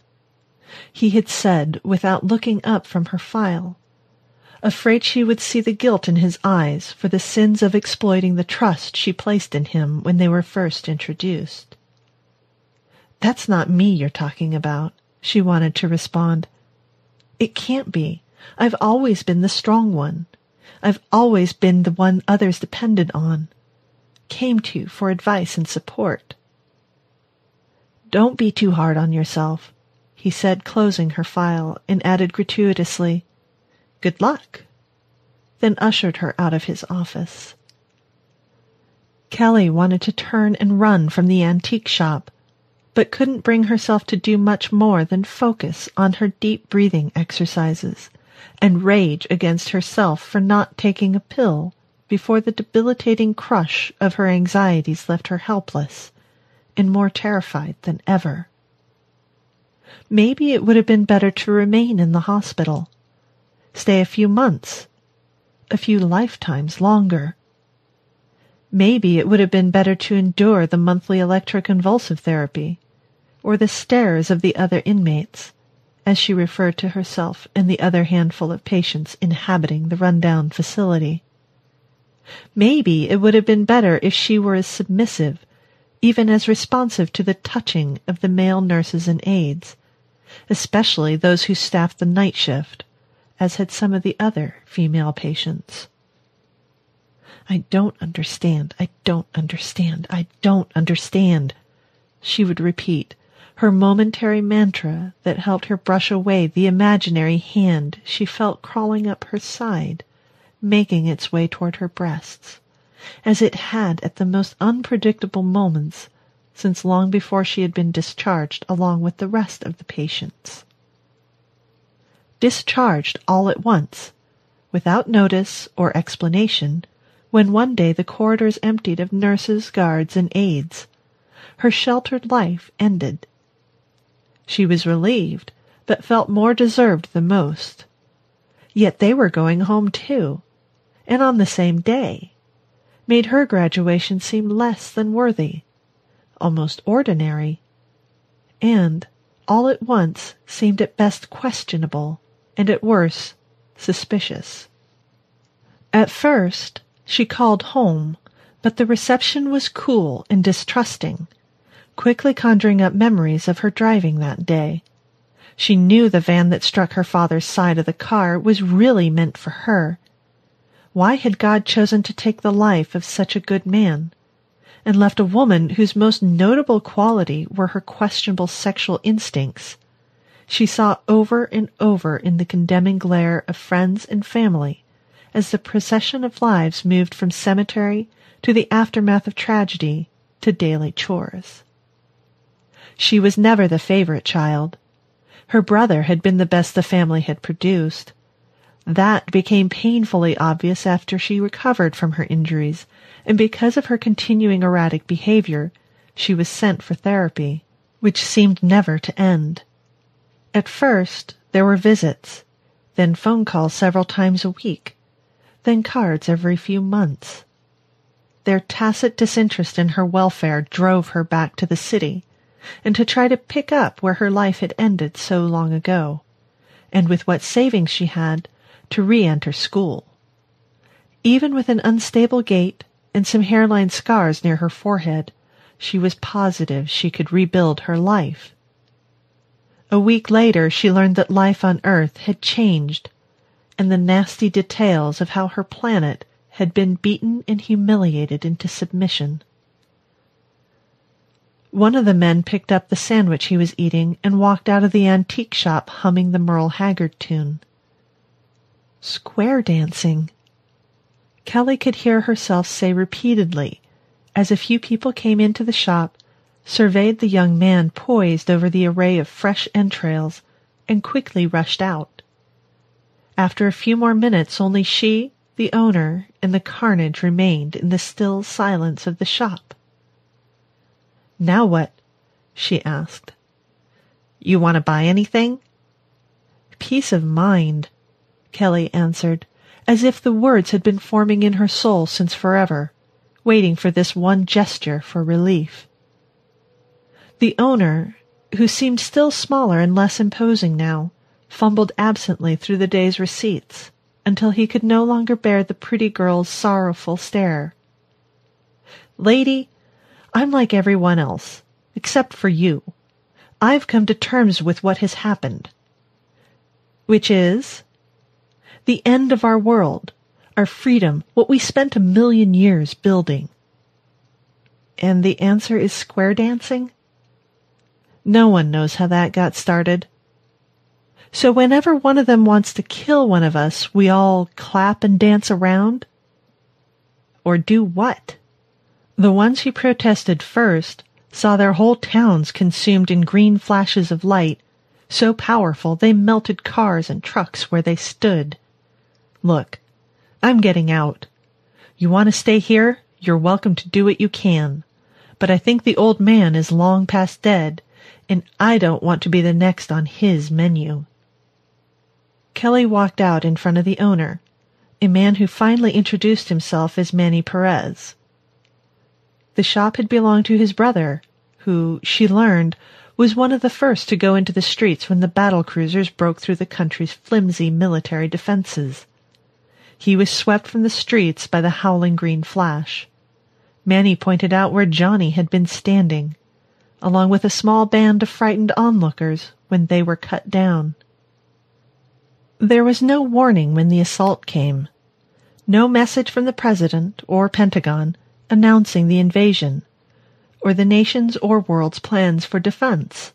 [0.91, 3.77] he had said without looking up from her file,
[4.63, 8.43] afraid she would see the guilt in his eyes for the sins of exploiting the
[8.43, 11.75] trust she placed in him when they were first introduced.
[13.19, 16.47] That's not me you're talking about, she wanted to respond.
[17.39, 18.21] It can't be.
[18.57, 20.25] I've always been the strong one.
[20.83, 23.47] I've always been the one others depended on,
[24.27, 26.35] came to for advice and support.
[28.09, 29.73] Don't be too hard on yourself,
[30.15, 33.23] he said, closing her file, and added gratuitously,
[34.01, 34.63] Good luck,
[35.59, 37.55] then ushered her out of his office.
[39.29, 42.31] Kelly wanted to turn and run from the antique shop,
[42.93, 48.09] but couldn't bring herself to do much more than focus on her deep breathing exercises
[48.61, 51.73] and rage against herself for not taking a pill
[52.07, 56.11] before the debilitating crush of her anxieties left her helpless
[56.75, 58.47] and more terrified than ever.
[60.09, 62.89] Maybe it would have been better to remain in the hospital,
[63.73, 64.87] stay a few months,
[65.69, 67.35] a few lifetimes longer.
[68.71, 72.79] Maybe it would have been better to endure the monthly electroconvulsive therapy,
[73.41, 75.53] or the stares of the other inmates,
[76.05, 81.23] as she referred to herself and the other handful of patients inhabiting the rundown facility.
[82.53, 85.45] Maybe it would have been better if she were as submissive,
[86.01, 89.75] even as responsive to the touching of the male nurses and aides,
[90.49, 92.83] especially those who staffed the night shift,
[93.39, 95.87] as had some of the other female patients.
[97.51, 101.55] I don't understand, I don't understand, I don't understand,
[102.21, 103.15] she would repeat,
[103.55, 109.23] her momentary mantra that helped her brush away the imaginary hand she felt crawling up
[109.25, 110.03] her side,
[110.61, 112.59] making its way toward her breasts,
[113.25, 116.07] as it had at the most unpredictable moments
[116.53, 120.65] since long before she had been discharged along with the rest of the patients.
[122.39, 124.11] Discharged all at once,
[124.71, 126.85] without notice or explanation,
[127.31, 130.87] when one day the corridors emptied of nurses, guards, and aides.
[131.57, 133.27] Her sheltered life ended
[134.49, 135.51] she was relieved,
[135.85, 137.85] but felt more deserved than most.
[138.73, 140.41] Yet they were going home too,
[141.05, 142.33] and on the same day,
[143.05, 145.61] made her graduation seem less than worthy,
[146.41, 147.61] almost ordinary,
[148.59, 149.05] and,
[149.47, 152.19] all at once, seemed at best questionable,
[152.57, 153.35] and at worst,
[153.77, 154.67] suspicious.
[155.93, 158.15] At first, she called home,
[158.61, 161.25] but the reception was cool and distrusting,
[161.95, 164.83] quickly conjuring up memories of her driving that day.
[165.55, 169.39] She knew the van that struck her father's side of the car was really meant
[169.39, 169.97] for her.
[170.93, 174.13] Why had God chosen to take the life of such a good man,
[174.85, 179.77] and left a woman whose most notable quality were her questionable sexual instincts?
[180.45, 184.83] She saw over and over in the condemning glare of friends and family
[185.33, 188.07] as the procession of lives moved from cemetery
[188.41, 190.09] to the aftermath of tragedy
[190.41, 191.63] to daily chores.
[192.97, 194.77] She was never the favorite child,
[195.49, 198.13] Her brother had been the best the family had produced.
[198.85, 202.85] That became painfully obvious after she recovered from her injuries,
[203.25, 205.71] and because of her continuing erratic behavior,
[206.13, 207.63] she was sent for therapy,
[207.99, 209.63] which seemed never to end.
[210.53, 212.43] At first, there were visits,
[212.95, 214.95] then phone calls several times a week,
[215.63, 217.43] then cards every few months.
[218.45, 222.23] Their tacit disinterest in her welfare drove her back to the city,
[222.83, 226.21] and to try to pick up where her life had ended so long ago,
[226.91, 228.47] and with what savings she had,
[228.89, 230.05] to re-enter school.
[231.23, 232.83] Even with an unstable gait
[233.13, 235.31] and some hairline scars near her forehead,
[235.77, 238.53] she was positive she could rebuild her life.
[239.91, 243.09] A week later, she learned that life on Earth had changed,
[243.79, 249.41] and the nasty details of how her planet had been beaten and humiliated into submission.
[251.71, 254.91] One of the men picked up the sandwich he was eating and walked out of
[254.91, 257.61] the antique shop humming the Merle Haggard tune.
[258.99, 260.29] Square dancing.
[261.45, 263.81] Kelly could hear herself say repeatedly
[264.35, 266.17] as a few people came into the shop,
[266.65, 270.41] surveyed the young man poised over the array of fresh entrails,
[270.87, 272.18] and quickly rushed out.
[273.39, 277.97] After a few more minutes, only she, the owner, and the carnage remained in the
[277.97, 279.73] still silence of the shop.
[281.39, 281.93] Now what?
[282.53, 283.31] she asked.
[284.39, 285.59] You want to buy anything?
[286.79, 287.87] Peace of mind,
[288.51, 289.45] Kelly answered,
[289.87, 292.91] as if the words had been forming in her soul since forever
[293.45, 295.87] waiting for this one gesture for relief.
[297.39, 298.17] The owner,
[298.57, 301.11] who seemed still smaller and less imposing now,
[301.49, 303.91] fumbled absently through the day's receipts
[304.25, 307.73] until he could no longer bear the pretty girl's sorrowful stare.
[309.17, 309.67] Lady,
[310.33, 311.63] I'm like everyone else,
[311.95, 312.83] except for you.
[313.61, 315.69] I've come to terms with what has happened.
[317.07, 317.83] Which is?
[318.85, 320.13] The end of our world,
[320.55, 323.49] our freedom, what we spent a million years building?
[324.97, 326.91] And the answer is square dancing?
[328.23, 330.07] No one knows how that got started.
[331.31, 335.19] So whenever one of them wants to kill one of us, we all clap and
[335.19, 336.05] dance around?
[337.43, 338.35] Or do what?
[339.15, 344.59] The ones who protested first saw their whole towns consumed in green flashes of light,
[345.07, 348.57] so powerful they melted cars and trucks where they stood.
[349.43, 349.79] Look,
[350.41, 351.27] I'm getting out.
[351.97, 352.99] You want to stay here?
[353.19, 354.83] You're welcome to do what you can.
[355.37, 357.81] But I think the old man is long past dead,
[358.27, 361.05] and I don't want to be the next on his menu.
[362.59, 364.41] Kelly walked out in front of the owner,
[365.01, 368.15] a man who finally introduced himself as Manny Perez.
[369.55, 371.21] The shop had belonged to his brother,
[371.59, 372.75] who, she learned,
[373.15, 376.41] was one of the first to go into the streets when the battle cruisers broke
[376.41, 379.05] through the country's flimsy military defenses.
[379.97, 383.07] He was swept from the streets by the howling green flash.
[383.85, 386.35] Manny pointed out where Johnny had been standing,
[387.01, 390.95] along with a small band of frightened onlookers when they were cut down.
[392.61, 394.89] There was no warning when the assault came.
[395.65, 398.17] No message from the President or Pentagon
[398.49, 399.83] announcing the invasion,
[400.59, 403.31] or the nation's or world's plans for defense.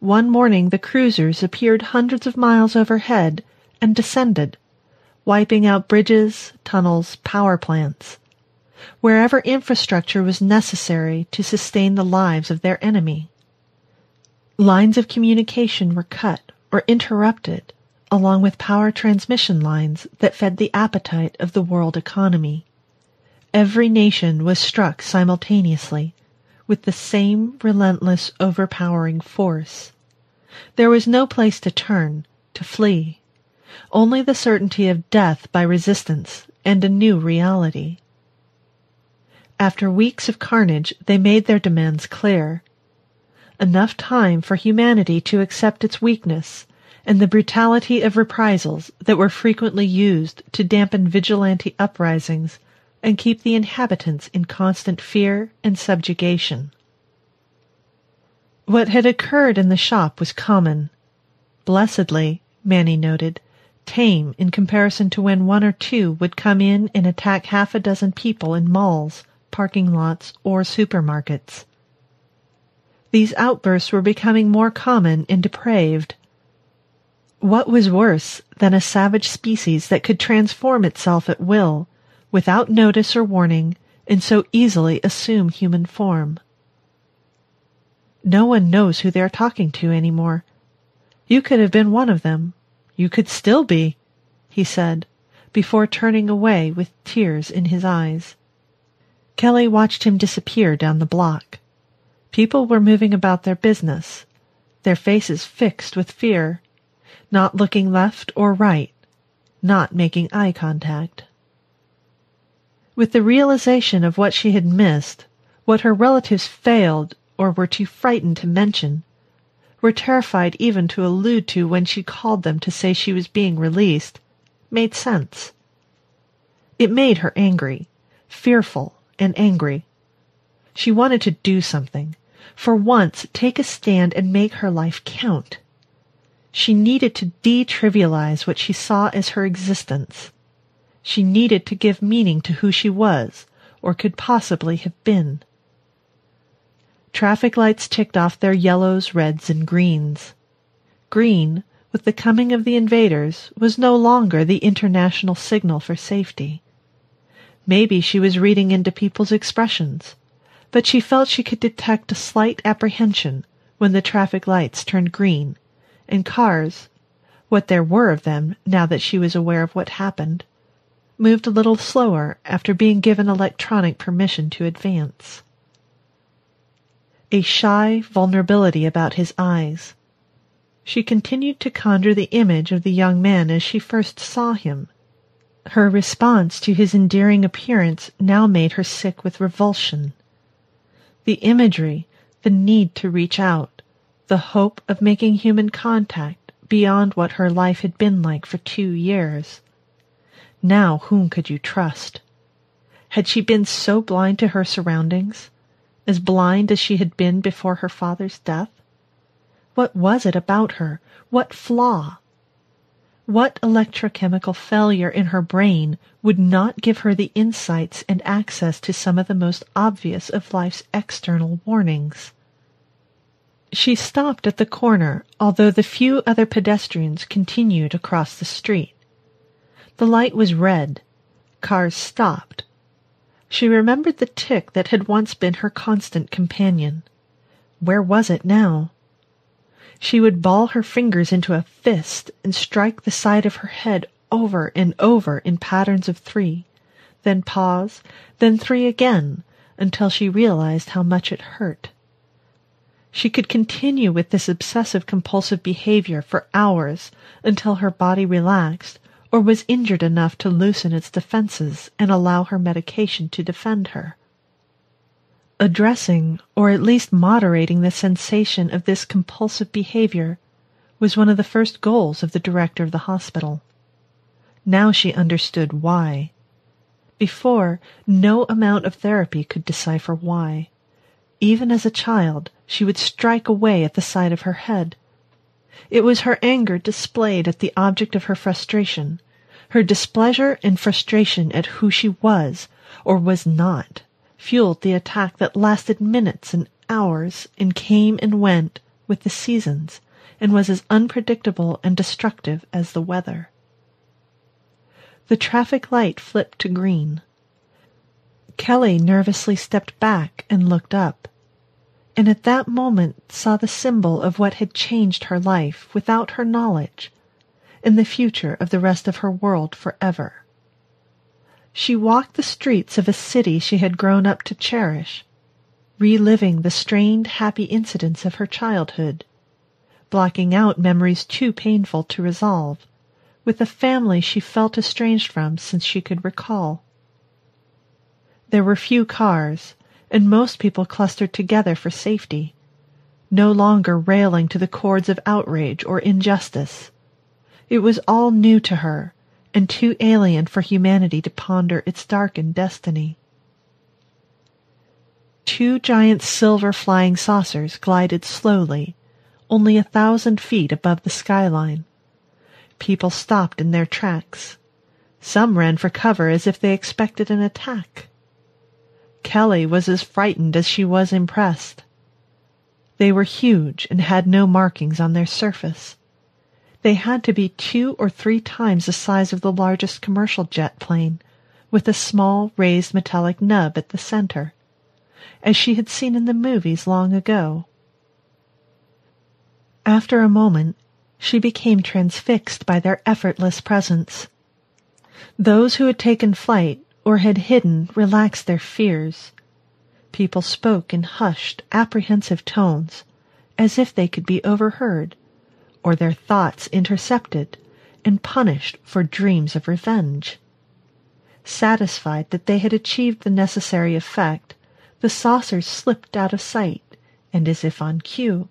[0.00, 3.42] One morning the cruisers appeared hundreds of miles overhead
[3.80, 4.58] and descended
[5.24, 8.18] wiping out bridges, tunnels, power plants,
[9.00, 13.30] wherever infrastructure was necessary to sustain the lives of their enemy.
[14.58, 17.74] Lines of communication were cut or interrupted,
[18.10, 22.64] along with power transmission lines that fed the appetite of the world economy.
[23.52, 26.14] Every nation was struck simultaneously
[26.66, 29.92] with the same relentless, overpowering force.
[30.76, 33.20] There was no place to turn, to flee,
[33.90, 37.98] only the certainty of death by resistance and a new reality.
[39.58, 42.62] After weeks of carnage, they made their demands clear.
[43.58, 46.66] Enough time for humanity to accept its weakness
[47.08, 52.58] and the brutality of reprisals that were frequently used to dampen vigilante uprisings
[53.02, 56.70] and keep the inhabitants in constant fear and subjugation.
[58.66, 60.90] What had occurred in the shop was common.
[61.64, 63.40] Blessedly, Manny noted,
[63.86, 67.80] tame in comparison to when one or two would come in and attack half a
[67.80, 71.64] dozen people in malls, parking lots, or supermarkets.
[73.12, 76.14] These outbursts were becoming more common and depraved.
[77.40, 81.86] What was worse than a savage species that could transform itself at will,
[82.32, 83.76] without notice or warning,
[84.08, 86.40] and so easily assume human form?
[88.24, 90.42] No one knows who they are talking to any more.
[91.28, 92.54] You could have been one of them.
[92.96, 93.96] You could still be,
[94.48, 95.06] he said,
[95.52, 98.34] before turning away with tears in his eyes.
[99.36, 101.60] Kelly watched him disappear down the block.
[102.32, 104.26] People were moving about their business,
[104.82, 106.60] their faces fixed with fear,
[107.30, 108.92] not looking left or right,
[109.62, 111.24] not making eye contact.
[112.96, 115.26] With the realization of what she had missed,
[115.64, 119.02] what her relatives failed or were too frightened to mention,
[119.80, 123.58] were terrified even to allude to when she called them to say she was being
[123.58, 124.18] released,
[124.70, 125.52] made sense.
[126.78, 127.88] It made her angry,
[128.28, 129.84] fearful, and angry.
[130.74, 132.16] She wanted to do something,
[132.56, 135.58] for once take a stand and make her life count.
[136.50, 140.32] She needed to detrivialize what she saw as her existence.
[141.02, 143.46] She needed to give meaning to who she was,
[143.82, 145.42] or could possibly have been.
[147.12, 150.34] Traffic lights ticked off their yellows, reds, and greens.
[151.10, 156.62] Green, with the coming of the invaders, was no longer the international signal for safety.
[157.66, 160.14] Maybe she was reading into people's expressions,
[160.70, 163.44] but she felt she could detect a slight apprehension
[163.78, 165.56] when the traffic lights turned green,
[166.08, 166.88] and cars,
[167.48, 170.44] what there were of them now that she was aware of what happened,
[171.18, 175.42] moved a little slower after being given electronic permission to advance
[177.30, 179.94] a shy vulnerability about his eyes.
[180.82, 184.88] She continued to conjure the image of the young man as she first saw him.
[185.66, 190.14] Her response to his endearing appearance now made her sick with revulsion.
[191.24, 192.06] The imagery,
[192.42, 193.77] the need to reach out,
[194.28, 198.90] the hope of making human contact beyond what her life had been like for two
[198.90, 199.60] years.
[200.62, 202.20] Now whom could you trust?
[203.10, 205.50] Had she been so blind to her surroundings?
[206.08, 208.70] as blind as she had been before her father's death?
[209.74, 211.00] What was it about her?
[211.28, 212.16] What flaw?
[213.26, 218.92] What electrochemical failure in her brain would not give her the insights and access to
[218.94, 222.32] some of the most obvious of life's external warnings?
[223.72, 228.94] She stopped at the corner, although the few other pedestrians continued across the street.
[229.98, 231.02] The light was red.
[231.60, 232.64] Cars stopped.
[233.50, 237.02] She remembered the tick that had once been her constant companion.
[237.80, 238.90] Where was it now?
[239.98, 244.06] She would ball her fingers into a fist and strike the side of her head
[244.32, 246.64] over and over in patterns of three,
[247.22, 248.02] then pause,
[248.38, 249.42] then three again,
[249.76, 251.90] until she realized how much it hurt.
[253.10, 257.10] She could continue with this obsessive compulsive behavior for hours
[257.42, 258.98] until her body relaxed
[259.32, 264.16] or was injured enough to loosen its defenses and allow her medication to defend her.
[265.60, 270.38] Addressing, or at least moderating the sensation of this compulsive behavior
[271.00, 273.62] was one of the first goals of the director of the hospital.
[274.64, 276.30] Now she understood why.
[277.18, 280.68] Before, no amount of therapy could decipher why.
[281.40, 284.94] Even as a child, she would strike away at the side of her head,
[285.90, 289.20] it was her anger displayed at the object of her frustration,
[289.70, 292.68] her displeasure and frustration at who she was
[293.06, 294.02] or was not,
[294.36, 300.02] fueled the attack that lasted minutes and hours and came and went with the seasons
[300.38, 303.48] and was as unpredictable and destructive as the weather.
[305.28, 307.22] The traffic light flipped to green.
[308.58, 311.28] Kelly nervously stepped back and looked up
[312.18, 316.44] and at that moment saw the symbol of what had changed her life without her
[316.44, 317.12] knowledge,
[317.84, 320.42] and the future of the rest of her world forever.
[321.72, 325.24] She walked the streets of a city she had grown up to cherish,
[326.00, 329.24] reliving the strained, happy incidents of her childhood,
[330.10, 332.84] blocking out memories too painful to resolve,
[333.44, 336.82] with a family she felt estranged from since she could recall.
[338.48, 339.76] There were few cars,
[340.10, 342.54] and most people clustered together for safety,
[343.30, 346.90] no longer railing to the chords of outrage or injustice.
[347.68, 349.12] It was all new to her,
[349.52, 353.18] and too alien for humanity to ponder its darkened destiny.
[355.44, 358.94] Two giant silver flying saucers glided slowly,
[359.50, 361.84] only a thousand feet above the skyline.
[362.78, 364.58] People stopped in their tracks.
[365.20, 368.07] Some ran for cover as if they expected an attack.
[369.22, 371.82] Kelly was as frightened as she was impressed.
[372.98, 375.96] They were huge and had no markings on their surface.
[376.82, 380.78] They had to be two or three times the size of the largest commercial jet
[380.78, 381.20] plane,
[381.70, 384.54] with a small raised metallic nub at the center,
[385.42, 387.66] as she had seen in the movies long ago.
[389.84, 390.76] After a moment,
[391.18, 394.28] she became transfixed by their effortless presence.
[395.38, 399.32] Those who had taken flight or had hidden relaxed their fears.
[400.12, 403.02] People spoke in hushed, apprehensive tones,
[403.56, 405.16] as if they could be overheard,
[405.82, 407.56] or their thoughts intercepted
[408.04, 410.38] and punished for dreams of revenge.
[411.44, 414.54] Satisfied that they had achieved the necessary effect,
[415.00, 416.82] the saucers slipped out of sight,
[417.32, 418.50] and as if on cue,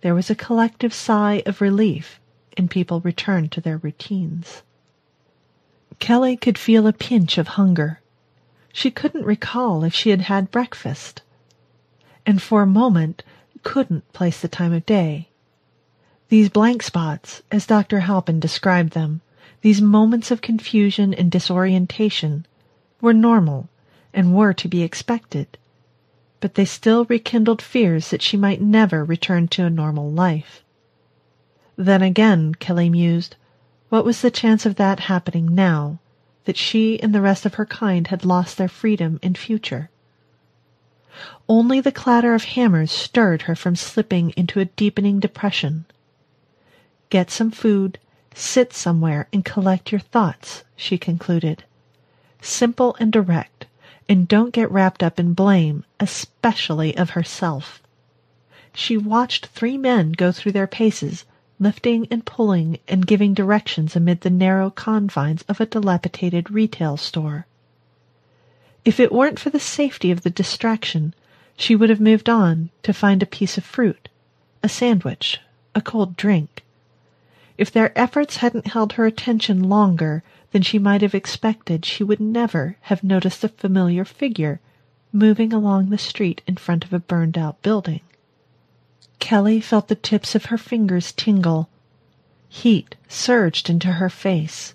[0.00, 2.18] there was a collective sigh of relief,
[2.56, 4.62] and people returned to their routines.
[6.02, 8.00] Kelly could feel a pinch of hunger.
[8.72, 11.22] She couldn't recall if she had had breakfast,
[12.26, 13.22] and for a moment
[13.62, 15.28] couldn't place the time of day.
[16.28, 18.00] These blank spots, as Dr.
[18.00, 19.20] Halpin described them,
[19.60, 22.46] these moments of confusion and disorientation,
[23.00, 23.68] were normal
[24.12, 25.56] and were to be expected
[26.40, 30.64] but they still rekindled fears that she might never return to a normal life.
[31.76, 33.36] Then again, Kelly mused,
[33.92, 35.98] what was the chance of that happening now,
[36.46, 39.90] that she and the rest of her kind had lost their freedom and future?
[41.46, 45.84] Only the clatter of hammers stirred her from slipping into a deepening depression.
[47.10, 47.98] Get some food,
[48.34, 51.64] sit somewhere, and collect your thoughts, she concluded.
[52.40, 53.66] Simple and direct,
[54.08, 57.82] and don't get wrapped up in blame, especially of herself.
[58.72, 61.26] She watched three men go through their paces,
[61.62, 67.46] lifting and pulling and giving directions amid the narrow confines of a dilapidated retail store.
[68.84, 71.14] If it weren't for the safety of the distraction,
[71.56, 74.08] she would have moved on to find a piece of fruit,
[74.62, 75.40] a sandwich,
[75.74, 76.64] a cold drink.
[77.56, 82.20] If their efforts hadn't held her attention longer than she might have expected, she would
[82.20, 84.58] never have noticed a familiar figure
[85.12, 88.00] moving along the street in front of a burned out building.
[89.22, 91.68] Kelly felt the tips of her fingers tingle.
[92.48, 94.74] Heat surged into her face.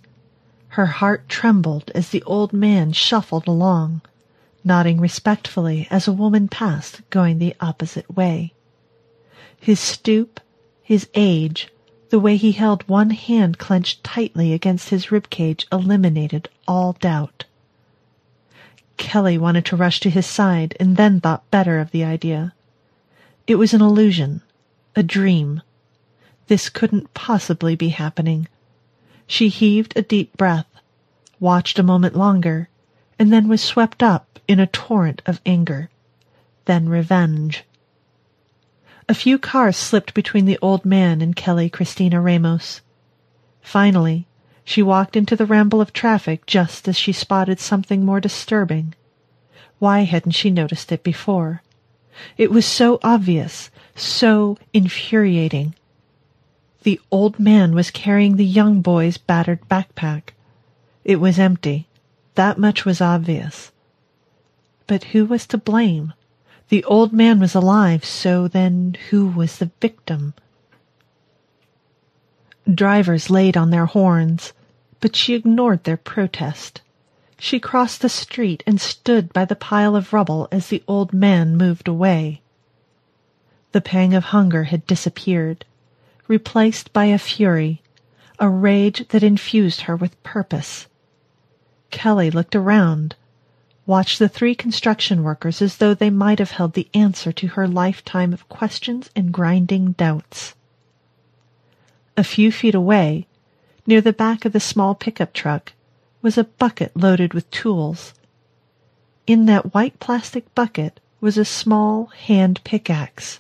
[0.70, 4.04] Her heart trembled as the old man shuffled along,
[4.64, 8.54] nodding respectfully as a woman passed going the opposite way.
[9.60, 10.40] His stoop,
[10.82, 11.68] his age,
[12.10, 17.44] the way he held one hand clenched tightly against his rib cage eliminated all doubt.
[18.96, 22.54] Kelly wanted to rush to his side and then thought better of the idea.
[23.48, 24.42] It was an illusion,
[24.94, 25.62] a dream.
[26.48, 28.50] This couldn't possibly be happening.
[29.26, 30.68] She heaved a deep breath,
[31.40, 32.68] watched a moment longer,
[33.18, 35.90] and then was swept up in a torrent of anger,
[36.66, 37.64] then revenge.
[39.08, 42.82] A few cars slipped between the old man and Kelly Christina Ramos.
[43.62, 44.28] Finally,
[44.66, 48.94] she walked into the ramble of traffic just as she spotted something more disturbing.
[49.80, 51.62] Why hadn't she noticed it before?
[52.38, 55.76] It was so obvious, so infuriating.
[56.84, 60.30] The old man was carrying the young boy's battered backpack.
[61.04, 61.88] It was empty.
[62.36, 63.72] That much was obvious.
[64.88, 66.14] But who was to blame?
[66.70, 70.34] The old man was alive, so then who was the victim?
[72.74, 74.54] Drivers laid on their horns,
[75.00, 76.82] but she ignored their protest.
[77.40, 81.56] She crossed the street and stood by the pile of rubble as the old man
[81.56, 82.42] moved away.
[83.74, 85.64] The pang of hunger had disappeared,
[86.28, 87.82] replaced by a fury,
[88.40, 90.88] a rage that infused her with purpose.
[91.92, 93.16] Kelly looked around,
[93.86, 97.68] watched the three construction workers as though they might have held the answer to her
[97.68, 100.56] lifetime of questions and grinding doubts.
[102.18, 103.28] A few feet away,
[103.86, 105.74] near the back of the small pickup truck,
[106.28, 108.14] was a bucket loaded with tools.
[109.28, 113.40] In that white plastic bucket was a small hand pickaxe.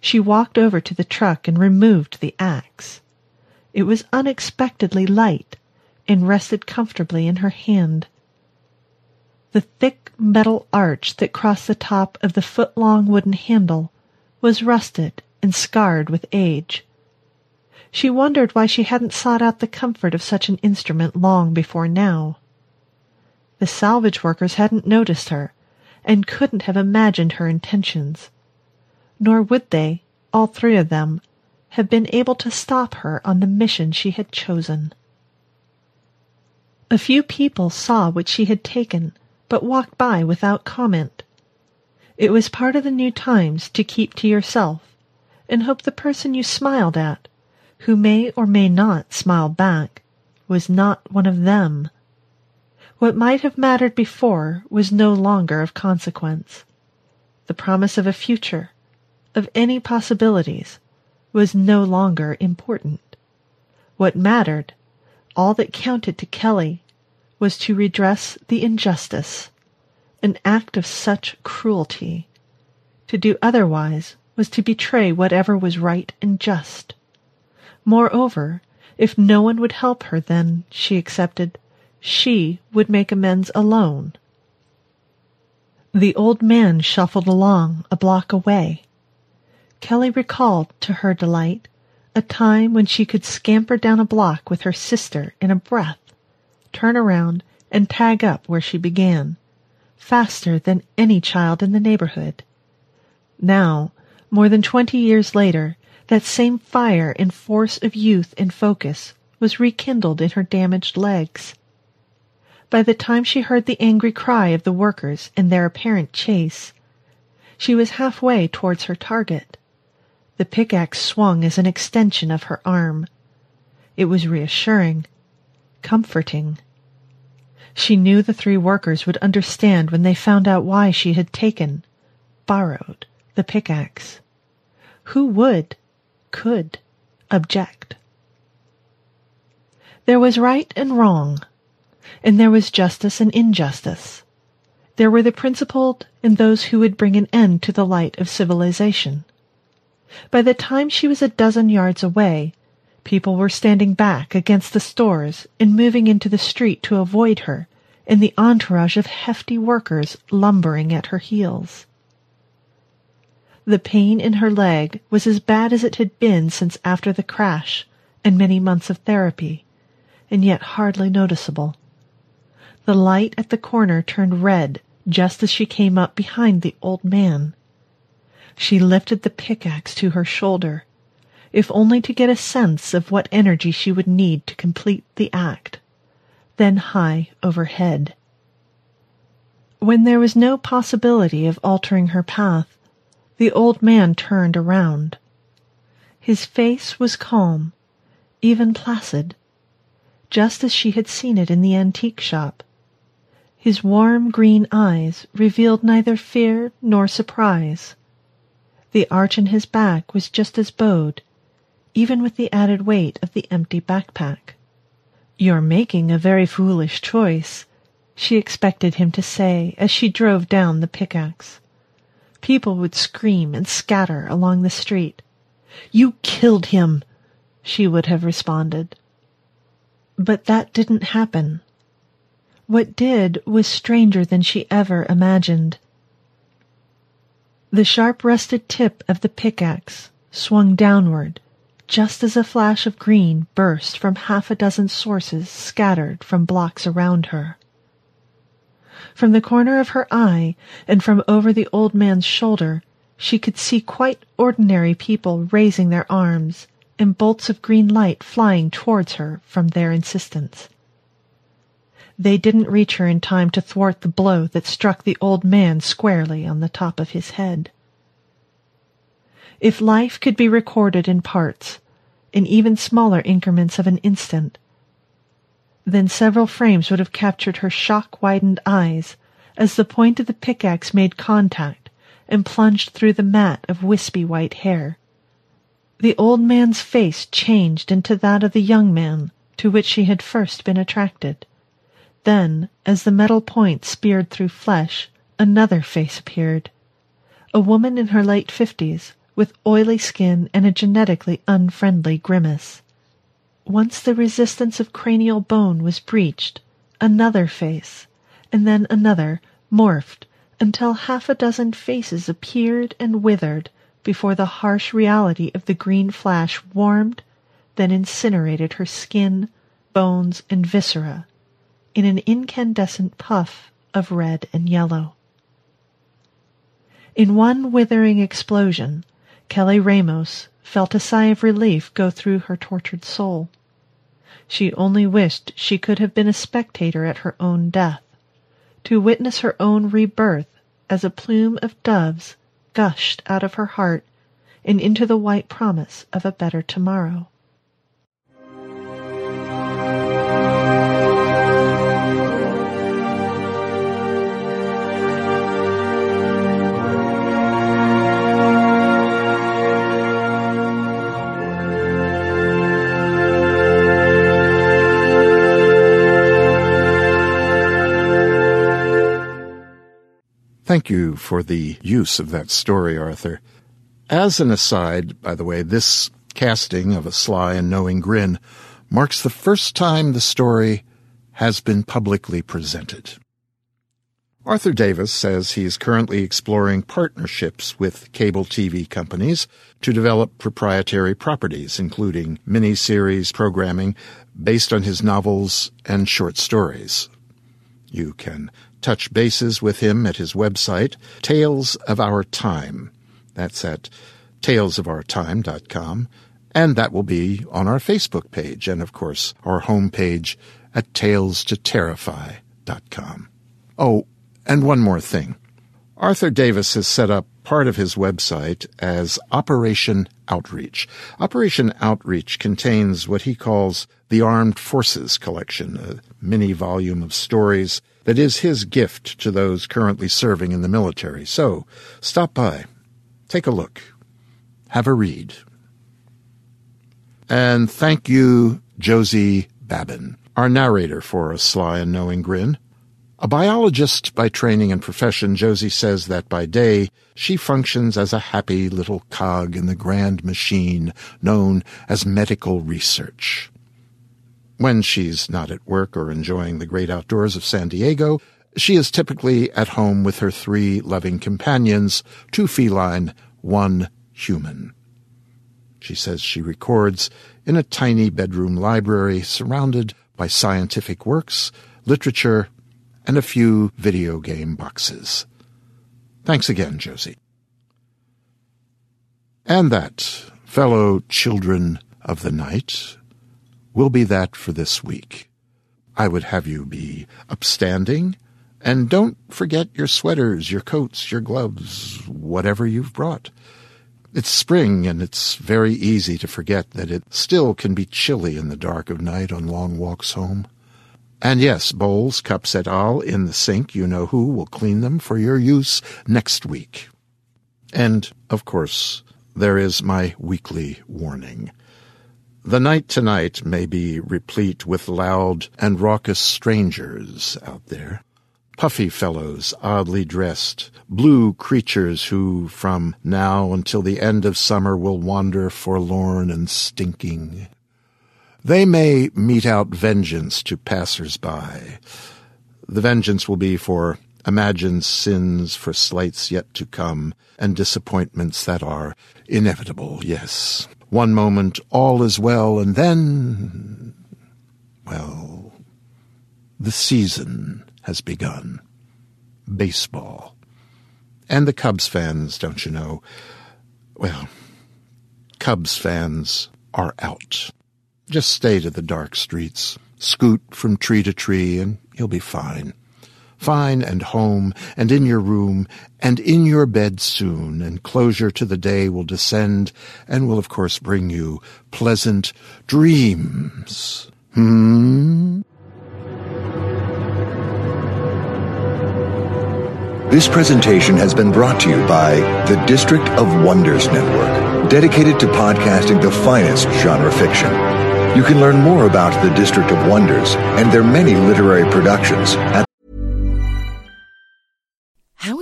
[0.00, 3.02] She walked over to the truck and removed the axe.
[3.74, 5.56] It was unexpectedly light
[6.08, 8.06] and rested comfortably in her hand.
[9.52, 13.92] The thick metal arch that crossed the top of the foot-long wooden handle
[14.40, 16.85] was rusted and scarred with age.
[17.96, 21.88] She wondered why she hadn't sought out the comfort of such an instrument long before
[21.88, 22.36] now.
[23.58, 25.54] The salvage workers hadn't noticed her,
[26.04, 28.28] and couldn't have imagined her intentions.
[29.18, 31.22] Nor would they, all three of them,
[31.70, 34.92] have been able to stop her on the mission she had chosen.
[36.90, 39.14] A few people saw what she had taken
[39.48, 41.22] but walked by without comment.
[42.18, 44.82] It was part of the new times to keep to yourself
[45.48, 47.26] and hope the person you smiled at,
[47.80, 50.02] who may or may not smile back,
[50.48, 51.90] was not one of them.
[52.98, 56.64] What might have mattered before was no longer of consequence.
[57.46, 58.70] The promise of a future,
[59.34, 60.78] of any possibilities,
[61.32, 63.16] was no longer important.
[63.98, 64.72] What mattered,
[65.36, 66.82] all that counted to Kelly,
[67.38, 69.50] was to redress the injustice,
[70.22, 72.28] an act of such cruelty.
[73.08, 76.94] To do otherwise was to betray whatever was right and just.
[77.88, 78.62] Moreover,
[78.98, 81.56] if no one would help her, then, she accepted,
[82.00, 84.12] she would make amends alone.
[85.94, 88.82] The old man shuffled along a block away.
[89.80, 91.68] Kelly recalled, to her delight,
[92.14, 96.00] a time when she could scamper down a block with her sister in a breath,
[96.72, 99.36] turn around, and tag up where she began,
[99.96, 102.42] faster than any child in the neighborhood.
[103.40, 103.92] Now,
[104.28, 105.76] more than twenty years later,
[106.08, 111.54] that same fire and force of youth and focus was rekindled in her damaged legs.
[112.70, 116.72] By the time she heard the angry cry of the workers in their apparent chase,
[117.58, 119.56] she was halfway towards her target.
[120.36, 123.06] The pickaxe swung as an extension of her arm.
[123.96, 125.06] It was reassuring,
[125.82, 126.58] comforting.
[127.72, 131.84] She knew the three workers would understand when they found out why she had taken,
[132.46, 134.20] borrowed, the pickaxe.
[135.04, 135.76] Who would,
[136.36, 136.78] could,
[137.30, 137.96] object?
[140.04, 141.40] There was right and wrong,
[142.22, 144.22] and there was justice and injustice.
[144.96, 148.28] There were the principled and those who would bring an end to the light of
[148.28, 149.24] civilization.
[150.30, 152.52] By the time she was a dozen yards away,
[153.02, 157.66] people were standing back against the stores and moving into the street to avoid her,
[158.06, 161.86] in the entourage of hefty workers lumbering at her heels.
[163.68, 167.24] The pain in her leg was as bad as it had been since after the
[167.24, 167.84] crash
[168.22, 169.64] and many months of therapy,
[170.30, 171.74] and yet hardly noticeable.
[172.84, 177.02] The light at the corner turned red just as she came up behind the old
[177.02, 177.54] man.
[178.56, 180.84] She lifted the pickaxe to her shoulder,
[181.52, 185.28] if only to get a sense of what energy she would need to complete the
[185.32, 185.80] act,
[186.56, 188.14] then high overhead.
[189.80, 192.75] When there was no possibility of altering her path,
[193.38, 195.18] the old man turned around.
[196.18, 197.72] His face was calm,
[198.42, 199.34] even placid,
[200.30, 202.62] just as she had seen it in the antique shop.
[203.56, 207.94] His warm green eyes revealed neither fear nor surprise.
[208.92, 211.20] The arch in his back was just as bowed,
[211.94, 214.54] even with the added weight of the empty backpack.
[215.36, 217.66] You're making a very foolish choice,
[218.14, 221.60] she expected him to say as she drove down the pickaxe.
[222.40, 225.22] People would scream and scatter along the street.
[225.92, 227.02] You killed him,
[227.62, 228.96] she would have responded.
[230.16, 231.60] But that didn't happen.
[232.66, 235.78] What did was stranger than she ever imagined.
[237.70, 241.40] The sharp rusted tip of the pickaxe swung downward
[241.88, 246.86] just as a flash of green burst from half a dozen sources scattered from blocks
[246.86, 247.56] around her.
[249.16, 250.56] From the corner of her eye
[250.86, 252.82] and from over the old man's shoulder,
[253.16, 256.66] she could see quite ordinary people raising their arms
[256.98, 260.68] and bolts of green light flying towards her from their insistence.
[262.18, 265.80] They didn't reach her in time to thwart the blow that struck the old man
[265.80, 267.70] squarely on the top of his head.
[269.60, 271.78] If life could be recorded in parts,
[272.34, 274.58] in even smaller increments of an instant,
[275.86, 279.16] then several frames would have captured her shock-widened eyes
[279.56, 281.88] as the point of the pickaxe made contact
[282.28, 284.98] and plunged through the mat of wispy white hair.
[286.00, 290.20] The old man's face changed into that of the young man to which she had
[290.20, 291.46] first been attracted.
[292.24, 295.08] Then, as the metal point speared through flesh,
[295.38, 296.70] another face appeared.
[297.54, 302.82] A woman in her late fifties, with oily skin and a genetically unfriendly grimace.
[303.68, 306.60] Once the resistance of cranial bone was breached,
[307.00, 308.06] another face,
[308.52, 309.40] and then another,
[309.72, 310.24] morphed
[310.60, 313.68] until half a dozen faces appeared and withered
[314.04, 317.22] before the harsh reality of the green flash warmed,
[317.74, 319.48] then incinerated her skin,
[319.92, 321.26] bones, and viscera
[321.92, 325.14] in an incandescent puff of red and yellow.
[327.16, 329.04] In one withering explosion,
[329.48, 333.48] Kelly Ramos felt a sigh of relief go through her tortured soul.
[334.48, 338.02] She only wished she could have been a spectator at her own death,
[338.82, 340.48] to witness her own rebirth
[340.90, 342.34] as a plume of doves
[342.74, 344.02] gushed out of her heart
[344.64, 347.28] and into the white promise of a better tomorrow.
[370.76, 373.40] Thank you for the use of that story, Arthur.
[374.10, 378.38] As an aside, by the way, this casting of a sly and knowing grin
[378.90, 380.84] marks the first time the story
[381.32, 383.14] has been publicly presented.
[384.44, 389.48] Arthur Davis says he is currently exploring partnerships with cable TV companies
[389.80, 393.96] to develop proprietary properties, including miniseries programming
[394.38, 397.08] based on his novels and short stories.
[397.90, 398.50] You can
[398.86, 402.92] touch bases with him at his website, Tales of Our Time.
[403.34, 403.90] That's at
[404.42, 406.08] talesofourtime.com,
[406.52, 410.36] and that will be on our Facebook page and, of course, our homepage
[410.72, 413.28] at talestoterrify.com.
[413.76, 414.06] Oh,
[414.46, 415.34] and one more thing.
[415.96, 420.86] Arthur Davis has set up part of his website as Operation Outreach.
[421.18, 427.82] Operation Outreach contains what he calls the Armed Forces Collection, a mini volume of stories
[428.06, 431.26] that is his gift to those currently serving in the military.
[431.26, 431.66] So,
[432.00, 432.64] stop by,
[433.28, 433.82] take a look,
[434.68, 435.34] have a read.
[437.28, 442.56] And thank you, Josie Babin, our narrator for A Sly and Knowing Grin.
[443.18, 448.20] A biologist by training and profession, Josie says that by day she functions as a
[448.20, 453.50] happy little cog in the grand machine known as medical research.
[454.58, 458.20] When she's not at work or enjoying the great outdoors of San Diego,
[458.56, 462.02] she is typically at home with her three loving companions,
[462.32, 464.72] two feline, one human.
[465.78, 467.10] She says she records
[467.44, 471.52] in a tiny bedroom library surrounded by scientific works,
[471.84, 472.48] literature,
[473.06, 475.26] and a few video game boxes.
[476.24, 477.18] Thanks again, Josie.
[479.44, 480.00] And that,
[480.44, 482.96] fellow children of the night,
[483.76, 485.28] will be that for this week.
[485.96, 488.16] I would have you be upstanding,
[488.62, 493.30] and don't forget your sweaters, your coats, your gloves, whatever you've brought.
[494.14, 498.48] It's spring, and it's very easy to forget that it still can be chilly in
[498.48, 500.46] the dark of night on long walks home.
[501.20, 503.00] And yes, bowls, cups, et al.
[503.00, 506.88] in the sink, you know who will clean them for your use next week.
[507.74, 509.02] And, of course,
[509.34, 511.52] there is my weekly warning.
[512.46, 518.04] The night tonight may be replete with loud and raucous strangers out there.
[518.56, 525.00] Puffy fellows, oddly dressed, blue creatures who, from now until the end of summer, will
[525.00, 527.48] wander forlorn and stinking.
[528.44, 531.80] They may mete out vengeance to passers-by.
[532.68, 538.62] The vengeance will be for imagined sins, for slights yet to come, and disappointments that
[538.62, 538.94] are
[539.26, 540.68] inevitable, yes.
[540.90, 543.94] One moment all is well, and then,
[544.86, 545.52] well,
[546.60, 548.60] the season has begun.
[549.54, 550.36] Baseball.
[551.28, 553.02] And the Cubs fans, don't you know?
[553.96, 554.28] Well,
[555.40, 557.50] Cubs fans are out.
[558.08, 562.72] Just stay to the dark streets, scoot from tree to tree, and you'll be fine.
[563.38, 565.68] Fine and home, and in your room,
[566.00, 569.72] and in your bed soon, and closure to the day will descend,
[570.08, 572.32] and will of course bring you pleasant
[572.66, 574.10] dreams.
[574.34, 575.42] Hmm?
[580.10, 582.14] This presentation has been brought to you by
[582.46, 587.50] the District of Wonders Network, dedicated to podcasting the finest genre fiction.
[588.16, 592.65] You can learn more about the District of Wonders and their many literary productions at